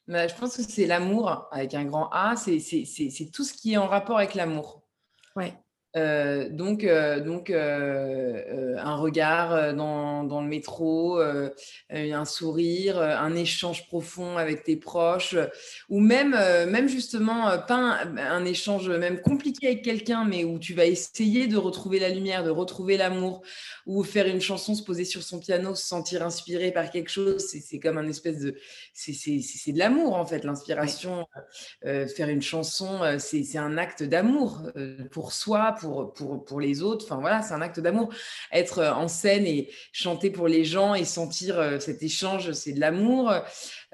Bah, 0.07 0.27
Je 0.27 0.35
pense 0.35 0.55
que 0.55 0.63
c'est 0.63 0.85
l'amour 0.85 1.49
avec 1.51 1.73
un 1.73 1.83
grand 1.83 2.09
A, 2.13 2.37
c'est, 2.37 2.59
c'est 2.59 3.31
tout 3.33 3.43
ce 3.43 3.51
qui 3.51 3.73
est 3.73 3.77
en 3.77 3.87
rapport 3.87 4.17
avec 4.17 4.33
l'amour. 4.33 4.87
Ouais. 5.35 5.53
Euh, 5.95 6.49
donc, 6.49 6.83
euh, 6.83 7.19
donc 7.19 7.49
euh, 7.49 8.75
un 8.77 8.95
regard 8.95 9.73
dans, 9.73 10.23
dans, 10.23 10.41
le 10.41 10.47
métro, 10.47 11.19
un 11.89 12.25
sourire, 12.25 12.99
un 12.99 13.35
échange 13.35 13.87
profond 13.87 14.37
avec 14.37 14.63
tes 14.63 14.75
proches, 14.75 15.35
ou 15.89 15.99
même, 15.99 16.31
même 16.31 16.87
justement, 16.87 17.57
pas 17.67 17.75
un, 17.75 18.17
un, 18.17 18.45
échange 18.45 18.89
même 18.89 19.21
compliqué 19.21 19.67
avec 19.67 19.83
quelqu'un, 19.83 20.25
mais 20.25 20.43
où 20.43 20.59
tu 20.59 20.73
vas 20.73 20.85
essayer 20.85 21.47
de 21.47 21.57
retrouver 21.57 21.99
la 21.99 22.09
lumière, 22.09 22.43
de 22.43 22.49
retrouver 22.49 22.97
l'amour, 22.97 23.41
ou 23.85 24.03
faire 24.03 24.27
une 24.27 24.41
chanson, 24.41 24.75
se 24.75 24.83
poser 24.83 25.05
sur 25.05 25.23
son 25.23 25.39
piano, 25.39 25.75
se 25.75 25.85
sentir 25.85 26.23
inspiré 26.23 26.71
par 26.71 26.91
quelque 26.91 27.09
chose. 27.09 27.45
C'est 27.47 27.79
comme 27.79 27.97
un 27.97 28.07
espèce 28.07 28.39
de... 28.39 28.55
C'est 28.93 29.71
de 29.71 29.79
l'amour, 29.79 30.15
en 30.15 30.25
fait, 30.25 30.43
l'inspiration. 30.43 31.25
faire 31.83 32.29
une 32.29 32.41
chanson, 32.41 33.01
c'est 33.17 33.57
un 33.57 33.77
acte 33.77 34.03
d'amour 34.03 34.61
pour 35.11 35.33
soi, 35.33 35.75
pour, 35.79 36.13
pour, 36.13 36.43
pour 36.43 36.59
les 36.59 36.81
autres. 36.81 37.05
Enfin 37.05 37.19
voilà, 37.19 37.41
c'est 37.41 37.53
un 37.53 37.61
acte 37.61 37.79
d'amour. 37.79 38.13
Être 38.51 38.79
euh, 38.79 38.91
en 38.93 39.07
scène 39.07 39.45
et 39.45 39.69
chanter 39.91 40.29
pour 40.29 40.47
les 40.47 40.63
gens 40.63 40.93
et 40.93 41.05
sentir 41.05 41.59
euh, 41.59 41.79
cet 41.79 42.03
échange, 42.03 42.51
c'est 42.51 42.73
de 42.73 42.79
l'amour. 42.79 43.31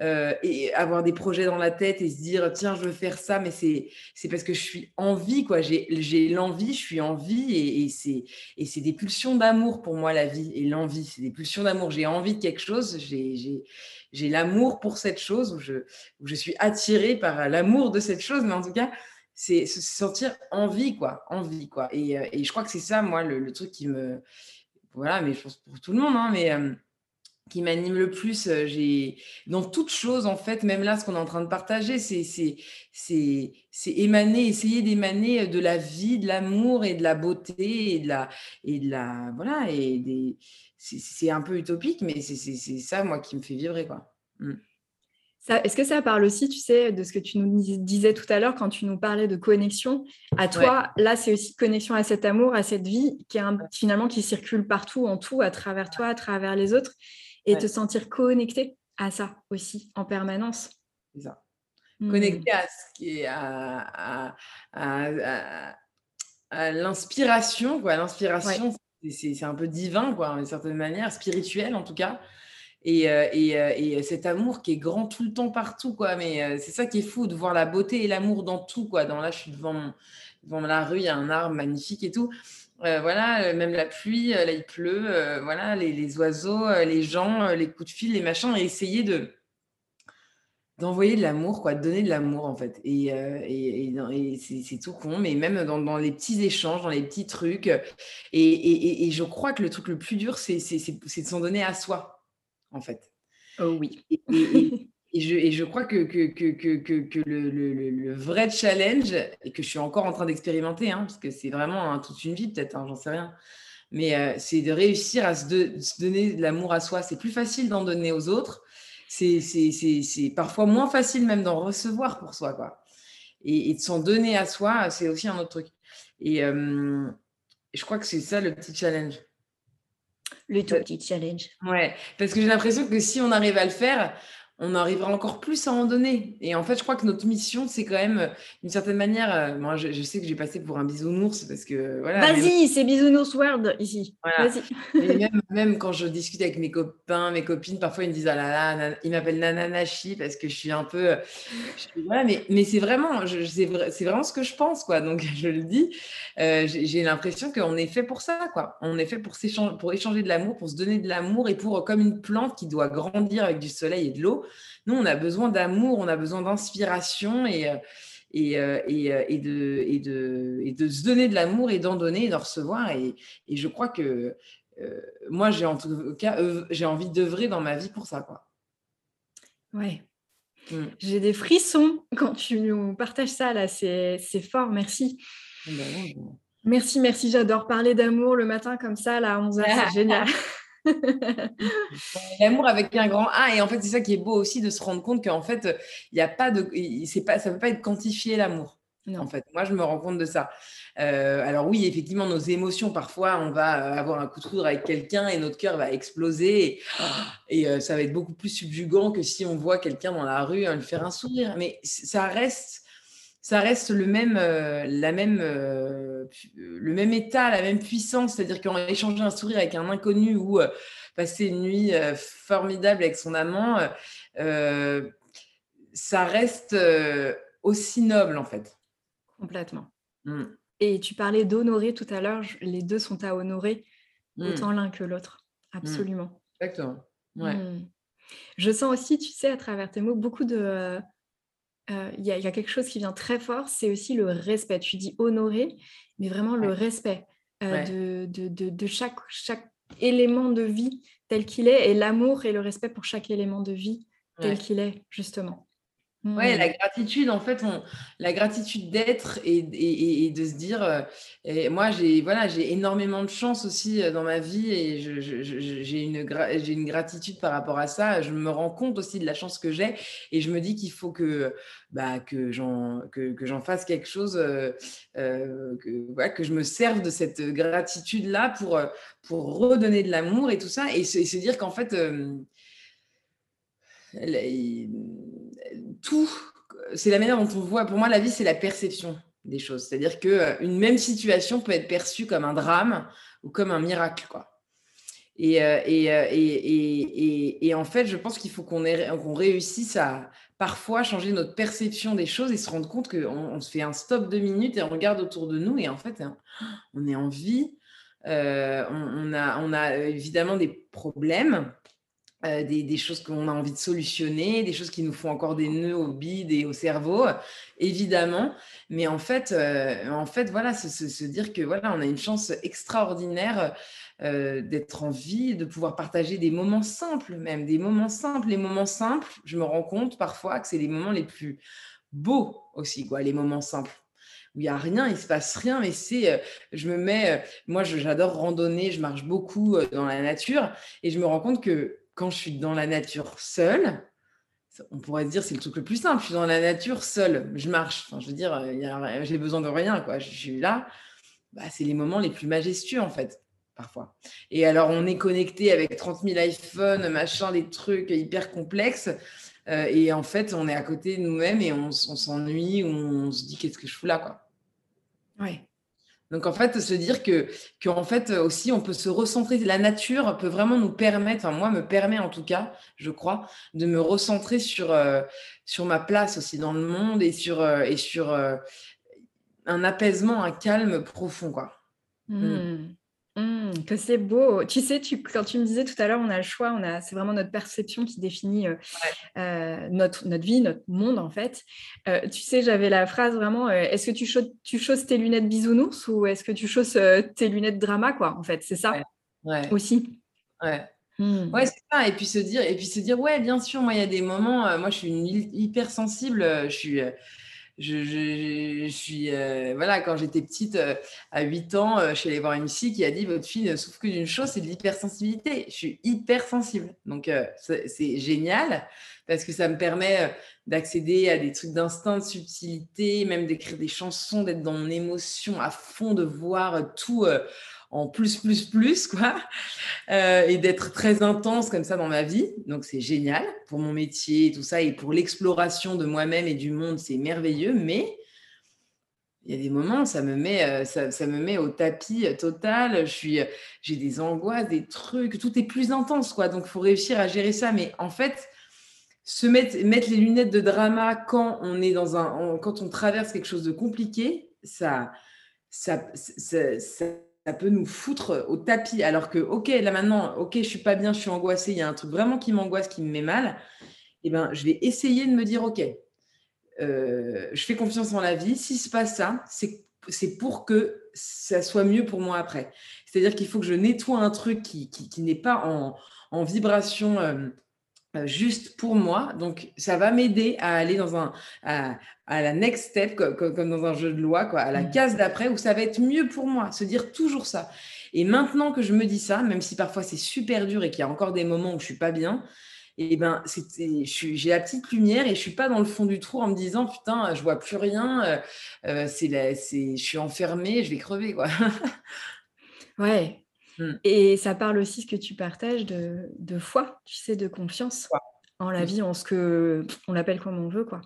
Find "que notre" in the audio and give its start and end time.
136.95-137.25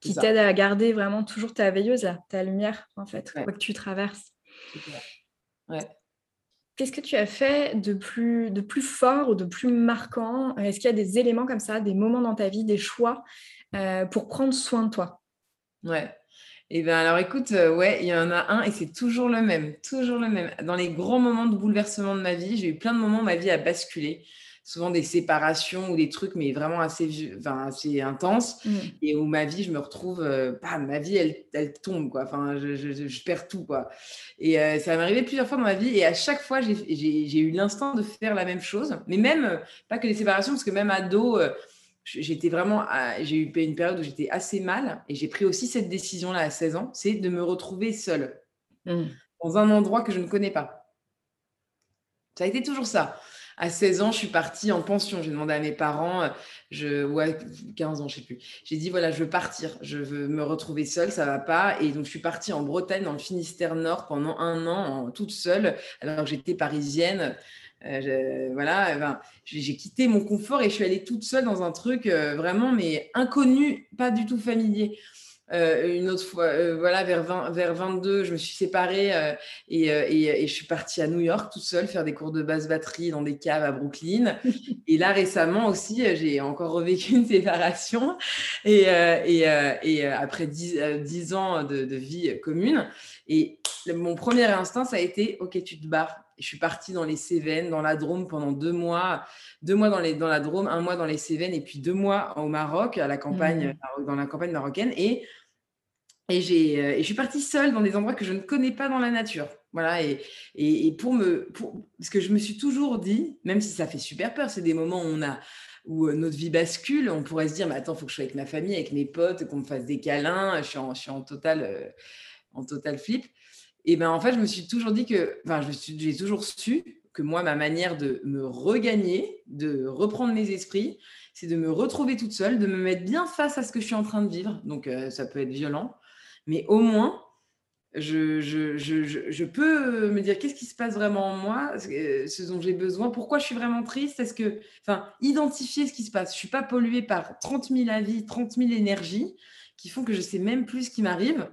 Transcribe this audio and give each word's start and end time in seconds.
qui 0.00 0.14
t'aide 0.14 0.38
à 0.38 0.52
garder 0.52 0.92
vraiment 0.92 1.24
toujours 1.24 1.52
ta 1.52 1.70
veilleuse, 1.70 2.04
là, 2.04 2.18
ta 2.28 2.42
lumière, 2.42 2.88
en 2.96 3.06
fait, 3.06 3.32
quoi 3.32 3.52
que 3.52 3.58
tu 3.58 3.74
traverses. 3.74 4.32
Qu'est-ce 6.76 6.92
que 6.92 7.02
tu 7.02 7.16
as 7.16 7.26
fait 7.26 7.78
de 7.78 7.92
plus, 7.92 8.50
de 8.50 8.62
plus 8.62 8.80
fort 8.80 9.28
ou 9.28 9.34
de 9.34 9.44
plus 9.44 9.68
marquant? 9.70 10.56
Est-ce 10.56 10.80
qu'il 10.80 10.86
y 10.86 10.92
a 10.92 10.96
des 10.96 11.18
éléments 11.18 11.44
comme 11.44 11.60
ça, 11.60 11.78
des 11.78 11.92
moments 11.92 12.22
dans 12.22 12.34
ta 12.34 12.48
vie, 12.48 12.64
des 12.64 12.78
choix 12.78 13.22
euh, 13.76 14.06
pour 14.06 14.28
prendre 14.28 14.54
soin 14.54 14.84
de 14.84 14.90
toi? 14.90 15.20
Ouais. 15.84 16.10
Eh 16.72 16.82
bien, 16.82 16.98
alors 16.98 17.18
écoute, 17.18 17.50
euh, 17.50 17.74
ouais, 17.74 17.98
il 18.00 18.06
y 18.06 18.14
en 18.14 18.30
a 18.30 18.46
un 18.48 18.62
et 18.62 18.70
c'est 18.70 18.92
toujours 18.92 19.28
le 19.28 19.42
même, 19.42 19.74
toujours 19.82 20.18
le 20.18 20.28
même. 20.28 20.52
Dans 20.62 20.76
les 20.76 20.88
grands 20.88 21.18
moments 21.18 21.46
de 21.46 21.56
bouleversement 21.56 22.14
de 22.14 22.20
ma 22.20 22.34
vie, 22.34 22.56
j'ai 22.56 22.68
eu 22.68 22.78
plein 22.78 22.94
de 22.94 22.98
moments 22.98 23.20
où 23.20 23.24
ma 23.24 23.34
vie 23.34 23.50
a 23.50 23.58
basculé. 23.58 24.24
Souvent 24.62 24.90
des 24.90 25.02
séparations 25.02 25.90
ou 25.90 25.96
des 25.96 26.10
trucs, 26.10 26.36
mais 26.36 26.52
vraiment 26.52 26.78
assez, 26.80 27.32
enfin, 27.36 27.66
assez 27.66 28.00
intenses. 28.00 28.64
Mmh. 28.64 28.76
Et 29.02 29.16
où 29.16 29.24
ma 29.24 29.46
vie, 29.46 29.64
je 29.64 29.72
me 29.72 29.80
retrouve, 29.80 30.20
euh, 30.22 30.52
ma 30.62 31.00
vie, 31.00 31.16
elle, 31.16 31.34
elle, 31.54 31.72
tombe, 31.72 32.08
quoi. 32.08 32.22
Enfin, 32.22 32.56
je, 32.56 32.76
je, 32.76 33.24
perds 33.24 33.48
tout, 33.48 33.64
quoi. 33.64 33.88
Et 34.38 34.60
euh, 34.60 34.78
ça 34.78 34.96
m'est 34.96 35.02
arrivé 35.02 35.22
plusieurs 35.22 35.48
fois 35.48 35.56
dans 35.56 35.64
ma 35.64 35.74
vie. 35.74 35.98
Et 35.98 36.04
à 36.04 36.14
chaque 36.14 36.40
fois, 36.40 36.60
j'ai 36.60 37.38
eu 37.38 37.50
l'instant 37.50 37.94
de 37.94 38.02
faire 38.02 38.34
la 38.34 38.44
même 38.44 38.60
chose. 38.60 38.96
Mais 39.08 39.16
même, 39.16 39.60
pas 39.88 39.98
que 39.98 40.06
des 40.06 40.14
séparations, 40.14 40.52
parce 40.52 40.62
que 40.62 40.70
même 40.70 40.90
ado, 40.90 41.40
j'étais 42.18 42.48
vraiment, 42.48 42.84
j'ai 43.20 43.36
eu 43.36 43.52
une 43.54 43.74
période 43.74 43.98
où 43.98 44.02
j'étais 44.02 44.28
assez 44.30 44.60
mal 44.60 45.04
et 45.08 45.14
j'ai 45.14 45.28
pris 45.28 45.44
aussi 45.44 45.66
cette 45.66 45.88
décision-là 45.88 46.40
à 46.40 46.50
16 46.50 46.76
ans, 46.76 46.90
c'est 46.92 47.14
de 47.14 47.28
me 47.28 47.42
retrouver 47.42 47.92
seule 47.92 48.40
mmh. 48.86 49.04
dans 49.44 49.58
un 49.58 49.70
endroit 49.70 50.02
que 50.02 50.12
je 50.12 50.20
ne 50.20 50.26
connais 50.26 50.50
pas. 50.50 50.94
Ça 52.36 52.44
a 52.44 52.46
été 52.46 52.62
toujours 52.62 52.86
ça. 52.86 53.20
À 53.62 53.68
16 53.68 54.00
ans, 54.00 54.10
je 54.10 54.16
suis 54.16 54.28
partie 54.28 54.72
en 54.72 54.80
pension. 54.80 55.22
J'ai 55.22 55.30
demandé 55.30 55.52
à 55.52 55.60
mes 55.60 55.72
parents, 55.72 56.22
euh, 56.22 56.28
je, 56.70 57.04
ouais, 57.04 57.36
15 57.76 58.00
ans, 58.00 58.08
je 58.08 58.16
sais 58.16 58.20
plus. 58.22 58.38
J'ai 58.64 58.78
dit 58.78 58.88
voilà, 58.88 59.10
je 59.10 59.22
veux 59.22 59.28
partir, 59.28 59.76
je 59.82 59.98
veux 59.98 60.28
me 60.28 60.42
retrouver 60.42 60.86
seule, 60.86 61.12
ça 61.12 61.26
va 61.26 61.38
pas. 61.38 61.78
Et 61.82 61.92
donc, 61.92 62.06
je 62.06 62.10
suis 62.10 62.20
partie 62.20 62.54
en 62.54 62.62
Bretagne, 62.62 63.04
dans 63.04 63.12
le 63.12 63.18
Finistère 63.18 63.74
Nord, 63.74 64.06
pendant 64.06 64.38
un 64.38 64.66
an, 64.66 65.10
toute 65.10 65.30
seule, 65.30 65.76
alors 66.00 66.24
que 66.24 66.30
j'étais 66.30 66.54
parisienne. 66.54 67.36
Euh, 67.84 68.50
voilà, 68.52 69.20
j'ai 69.44 69.76
quitté 69.76 70.08
mon 70.08 70.24
confort 70.24 70.62
et 70.62 70.68
je 70.68 70.74
suis 70.74 70.84
allée 70.84 71.04
toute 71.04 71.22
seule 71.22 71.44
dans 71.44 71.62
un 71.62 71.72
truc 71.72 72.06
euh, 72.06 72.36
vraiment, 72.36 72.72
mais 72.72 73.10
inconnu, 73.14 73.88
pas 73.96 74.10
du 74.10 74.26
tout 74.26 74.38
familier. 74.38 74.98
Euh, 75.52 75.96
une 75.96 76.08
autre 76.08 76.24
fois, 76.24 76.74
voilà, 76.74 77.04
vers, 77.04 77.22
20, 77.22 77.50
vers 77.50 77.74
22, 77.74 78.24
je 78.24 78.32
me 78.32 78.36
suis 78.36 78.54
séparée 78.54 79.12
et, 79.68 79.86
et, 79.88 80.46
je 80.46 80.52
suis 80.52 80.66
partie 80.66 81.02
à 81.02 81.06
New 81.06 81.20
York 81.20 81.52
toute 81.52 81.62
seule 81.62 81.86
faire 81.86 82.04
des 82.04 82.14
cours 82.14 82.30
de 82.30 82.42
basse 82.42 82.68
batterie 82.68 83.10
dans 83.10 83.22
des 83.22 83.38
caves 83.38 83.64
à 83.64 83.72
Brooklyn. 83.72 84.38
et 84.86 84.98
là, 84.98 85.12
récemment 85.12 85.66
aussi, 85.68 86.04
j'ai 86.16 86.40
encore 86.40 86.72
revécu 86.72 87.14
une 87.14 87.26
séparation 87.26 88.16
et, 88.64 88.84
et 88.84 90.06
après 90.06 90.46
10, 90.46 91.34
ans 91.34 91.64
de, 91.64 91.84
de, 91.84 91.96
vie 91.96 92.40
commune. 92.40 92.88
Et 93.26 93.58
mon 93.94 94.14
premier 94.14 94.44
instinct, 94.44 94.84
ça 94.84 94.96
a 94.96 95.00
été, 95.00 95.36
OK, 95.40 95.62
tu 95.64 95.80
te 95.80 95.86
barres 95.86 96.24
je 96.40 96.46
suis 96.46 96.58
partie 96.58 96.92
dans 96.92 97.04
les 97.04 97.16
Cévennes, 97.16 97.68
dans 97.68 97.82
la 97.82 97.96
Drôme 97.96 98.26
pendant 98.26 98.50
deux 98.50 98.72
mois, 98.72 99.24
deux 99.62 99.74
mois 99.74 99.90
dans, 99.90 99.98
les, 99.98 100.14
dans 100.14 100.26
la 100.26 100.40
Drôme, 100.40 100.66
un 100.66 100.80
mois 100.80 100.96
dans 100.96 101.04
les 101.04 101.18
Cévennes 101.18 101.52
et 101.52 101.60
puis 101.60 101.78
deux 101.78 101.92
mois 101.92 102.36
au 102.38 102.48
Maroc, 102.48 102.96
à 102.96 103.06
la 103.06 103.18
campagne, 103.18 103.76
mmh. 103.98 104.06
dans 104.06 104.14
la 104.14 104.26
campagne 104.26 104.50
marocaine. 104.50 104.92
Et, 104.96 105.26
et, 106.30 106.40
j'ai, 106.40 106.82
euh, 106.82 106.98
je 106.98 107.02
suis 107.02 107.14
partie 107.14 107.40
seule 107.40 107.72
dans 107.72 107.80
des 107.80 107.96
endroits 107.96 108.14
que 108.14 108.24
je 108.24 108.32
ne 108.32 108.40
connais 108.40 108.72
pas 108.72 108.88
dans 108.88 108.98
la 108.98 109.10
nature. 109.10 109.48
Voilà, 109.72 110.02
et, 110.02 110.20
et, 110.56 110.92
pour 110.92 111.14
me. 111.14 111.48
Pour, 111.52 111.86
parce 111.98 112.10
que 112.10 112.20
je 112.20 112.32
me 112.32 112.38
suis 112.38 112.56
toujours 112.56 112.98
dit, 112.98 113.36
même 113.44 113.60
si 113.60 113.68
ça 113.68 113.86
fait 113.86 113.98
super 113.98 114.34
peur, 114.34 114.50
c'est 114.50 114.62
des 114.62 114.74
moments 114.74 115.02
où 115.02 115.06
on 115.06 115.22
a 115.22 115.38
où 115.84 116.06
euh, 116.06 116.14
notre 116.14 116.36
vie 116.36 116.50
bascule, 116.50 117.10
on 117.10 117.22
pourrait 117.22 117.48
se 117.48 117.54
dire, 117.54 117.68
mais 117.68 117.74
attends, 117.74 117.94
il 117.94 117.98
faut 117.98 118.06
que 118.06 118.10
je 118.10 118.16
sois 118.16 118.24
avec 118.24 118.34
ma 118.34 118.46
famille, 118.46 118.74
avec 118.74 118.92
mes 118.92 119.04
potes, 119.04 119.46
qu'on 119.46 119.58
me 119.58 119.64
fasse 119.64 119.84
des 119.84 120.00
câlins, 120.00 120.60
je 120.62 120.68
suis 120.68 120.78
en, 120.78 120.94
je 120.94 121.00
suis 121.00 121.10
en 121.10 121.22
total, 121.22 121.62
euh, 121.62 121.88
en 122.52 122.64
total 122.64 122.98
flip. 122.98 123.26
Et 123.84 123.96
ben 123.96 124.10
en 124.10 124.20
fait, 124.20 124.34
je 124.34 124.38
me 124.38 124.46
suis 124.46 124.66
toujours 124.66 124.92
dit 124.92 125.06
que, 125.06 125.40
enfin, 125.44 125.60
j'ai 125.80 126.16
toujours 126.16 126.44
su 126.44 127.02
que 127.12 127.22
moi, 127.22 127.42
ma 127.42 127.56
manière 127.56 127.96
de 127.96 128.20
me 128.24 128.46
regagner, 128.46 129.42
de 129.46 129.86
reprendre 129.86 130.32
mes 130.32 130.50
esprits, 130.50 130.98
c'est 131.34 131.48
de 131.48 131.56
me 131.56 131.70
retrouver 131.70 132.16
toute 132.16 132.32
seule, 132.32 132.58
de 132.58 132.66
me 132.66 132.76
mettre 132.76 133.04
bien 133.04 133.26
face 133.26 133.58
à 133.58 133.62
ce 133.62 133.72
que 133.72 133.80
je 133.80 133.86
suis 133.86 133.94
en 133.94 134.02
train 134.02 134.22
de 134.22 134.30
vivre. 134.30 134.60
Donc, 134.64 134.88
ça 135.10 135.26
peut 135.26 135.40
être 135.40 135.48
violent, 135.48 135.96
mais 136.50 136.64
au 136.66 136.80
moins, 136.80 137.22
je, 137.94 139.44
peux 139.44 140.10
me 140.10 140.20
dire 140.20 140.36
qu'est-ce 140.36 140.56
qui 140.56 140.66
se 140.66 140.74
passe 140.74 140.94
vraiment 140.94 141.26
en 141.26 141.36
moi, 141.36 141.78
ce 141.78 142.42
dont 142.48 142.60
j'ai 142.60 142.72
besoin, 142.72 143.10
pourquoi 143.10 143.38
je 143.38 143.44
suis 143.44 143.54
vraiment 143.54 143.84
triste, 143.84 144.18
est-ce 144.18 144.34
que, 144.34 144.58
enfin, 144.82 145.08
identifier 145.20 145.86
ce 145.86 145.92
qui 145.92 146.02
se 146.02 146.10
passe. 146.10 146.32
Je 146.32 146.38
suis 146.38 146.48
pas 146.48 146.64
polluée 146.64 147.02
par 147.02 147.38
30 147.38 147.68
000 147.68 147.88
avis, 147.88 148.26
30 148.26 148.54
000 148.54 148.72
énergies 148.72 149.32
qui 149.76 149.88
font 149.88 150.02
que 150.02 150.12
je 150.12 150.20
sais 150.20 150.40
même 150.40 150.66
plus 150.66 150.86
ce 150.86 150.90
qui 150.90 151.02
m'arrive. 151.02 151.48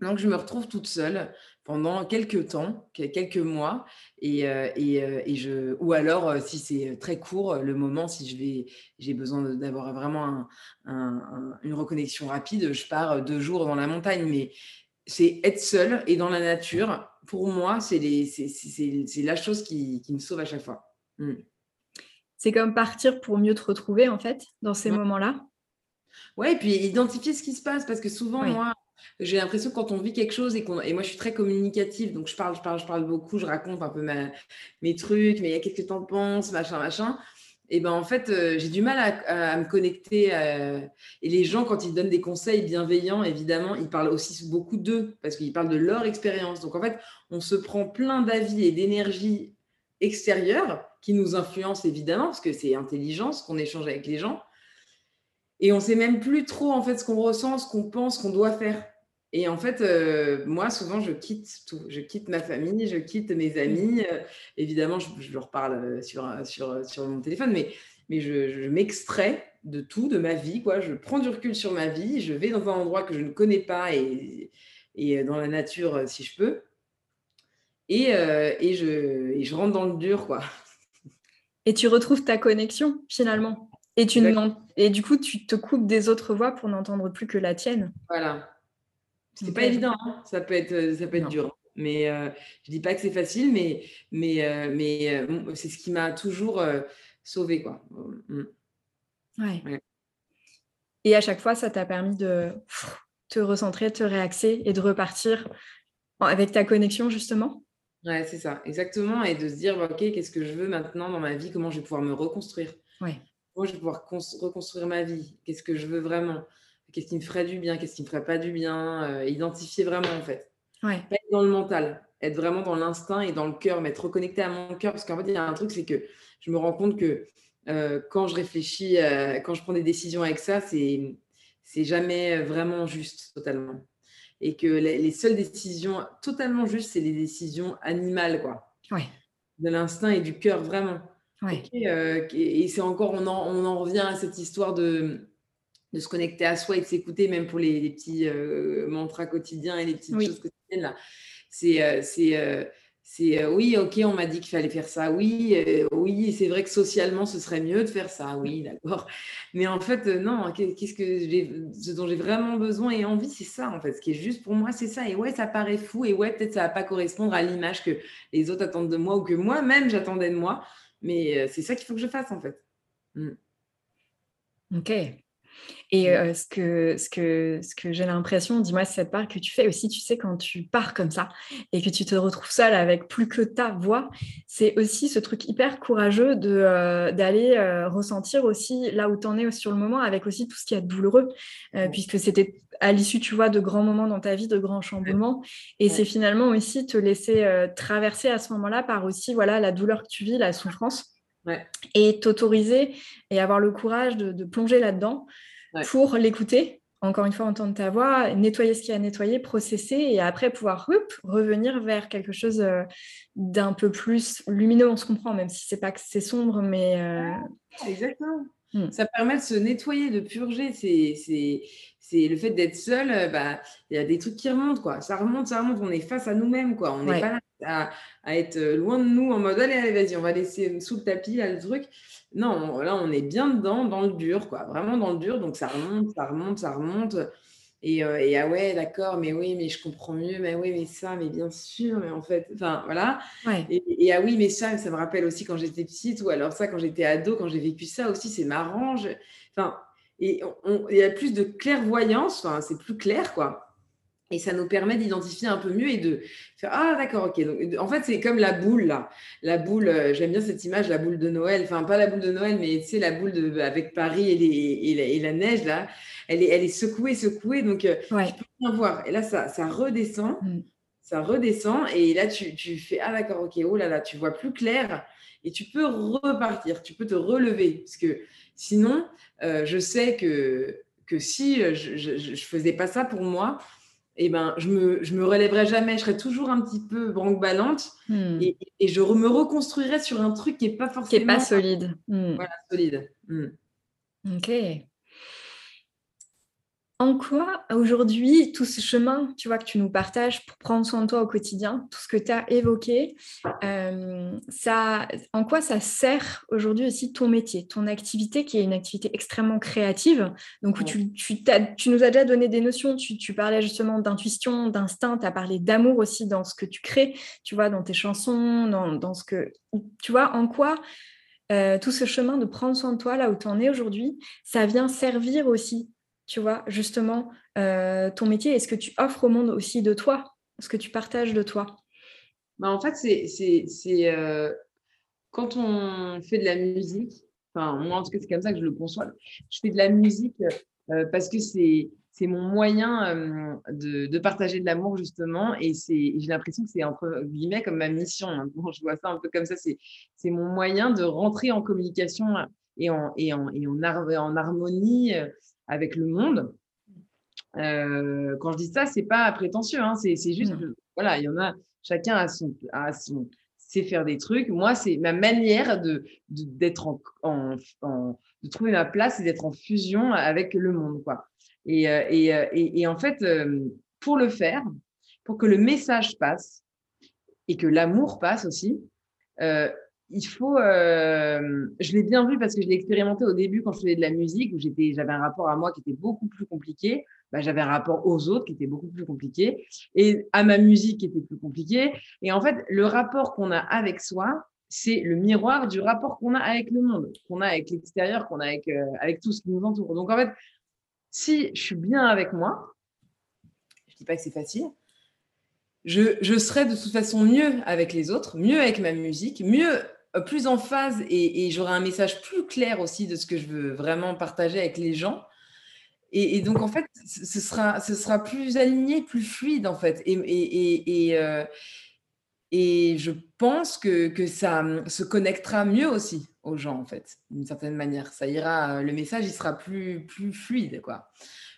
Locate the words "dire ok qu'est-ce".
109.56-110.30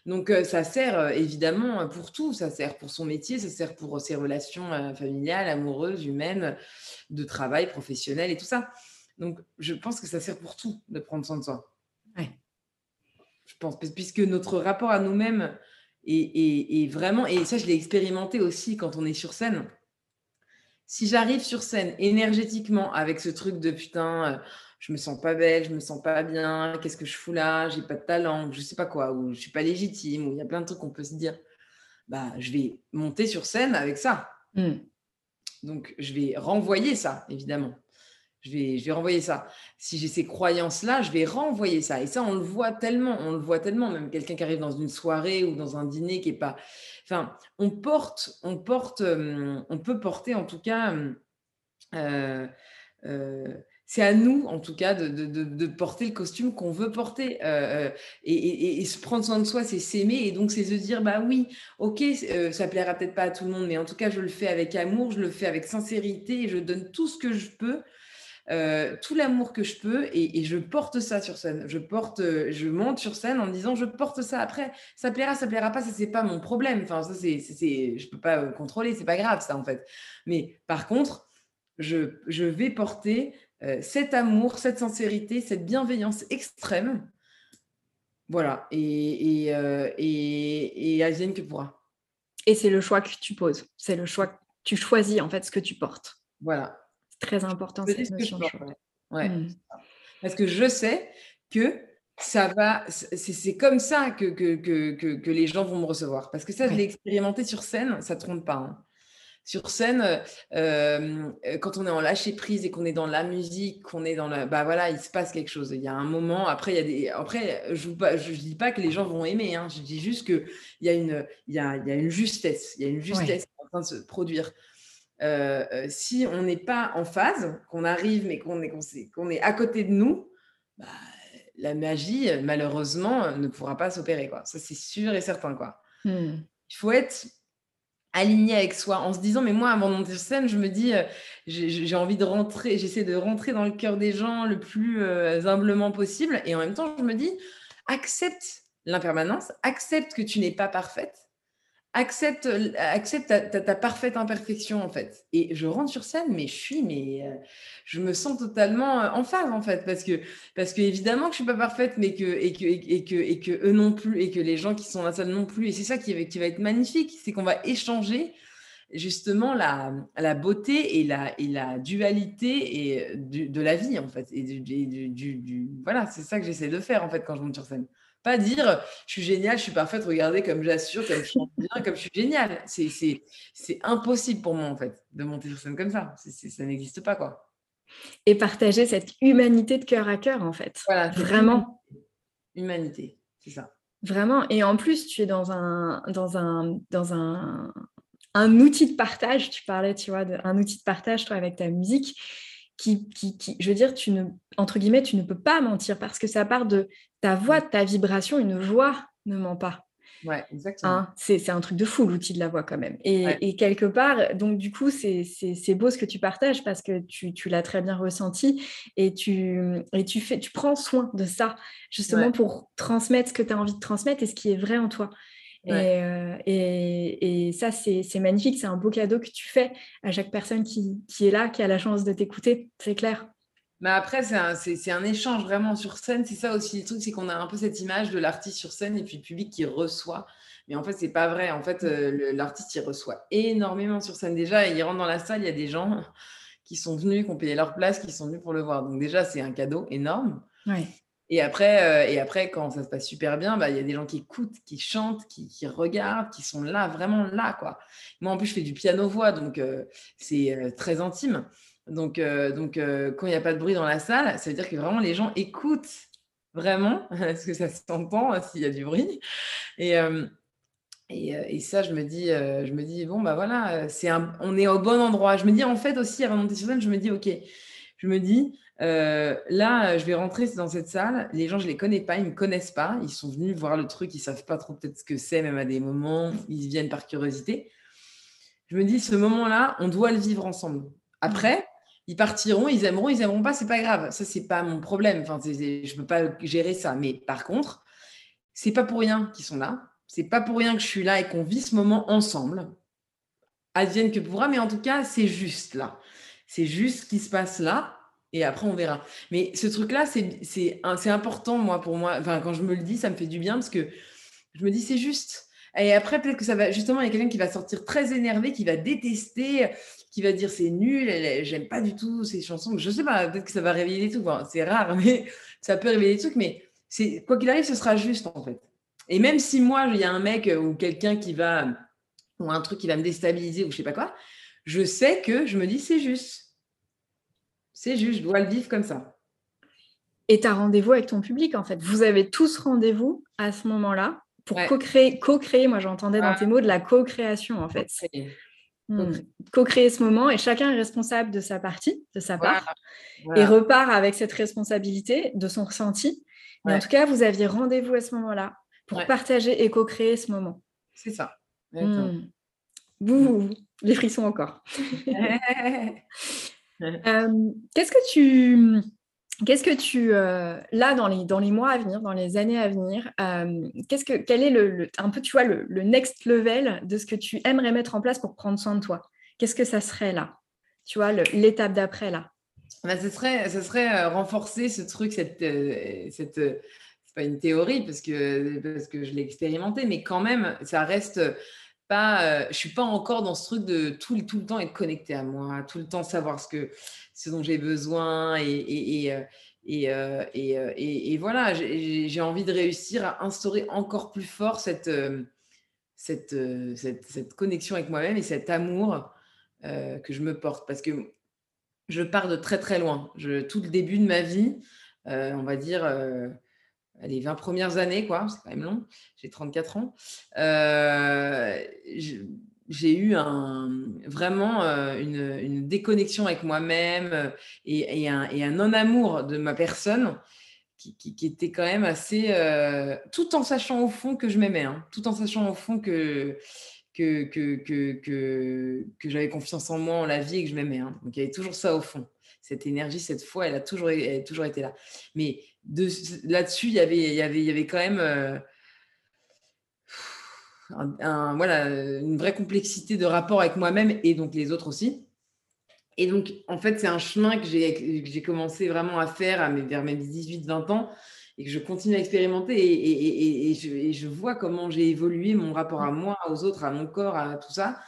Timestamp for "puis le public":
239.04-239.50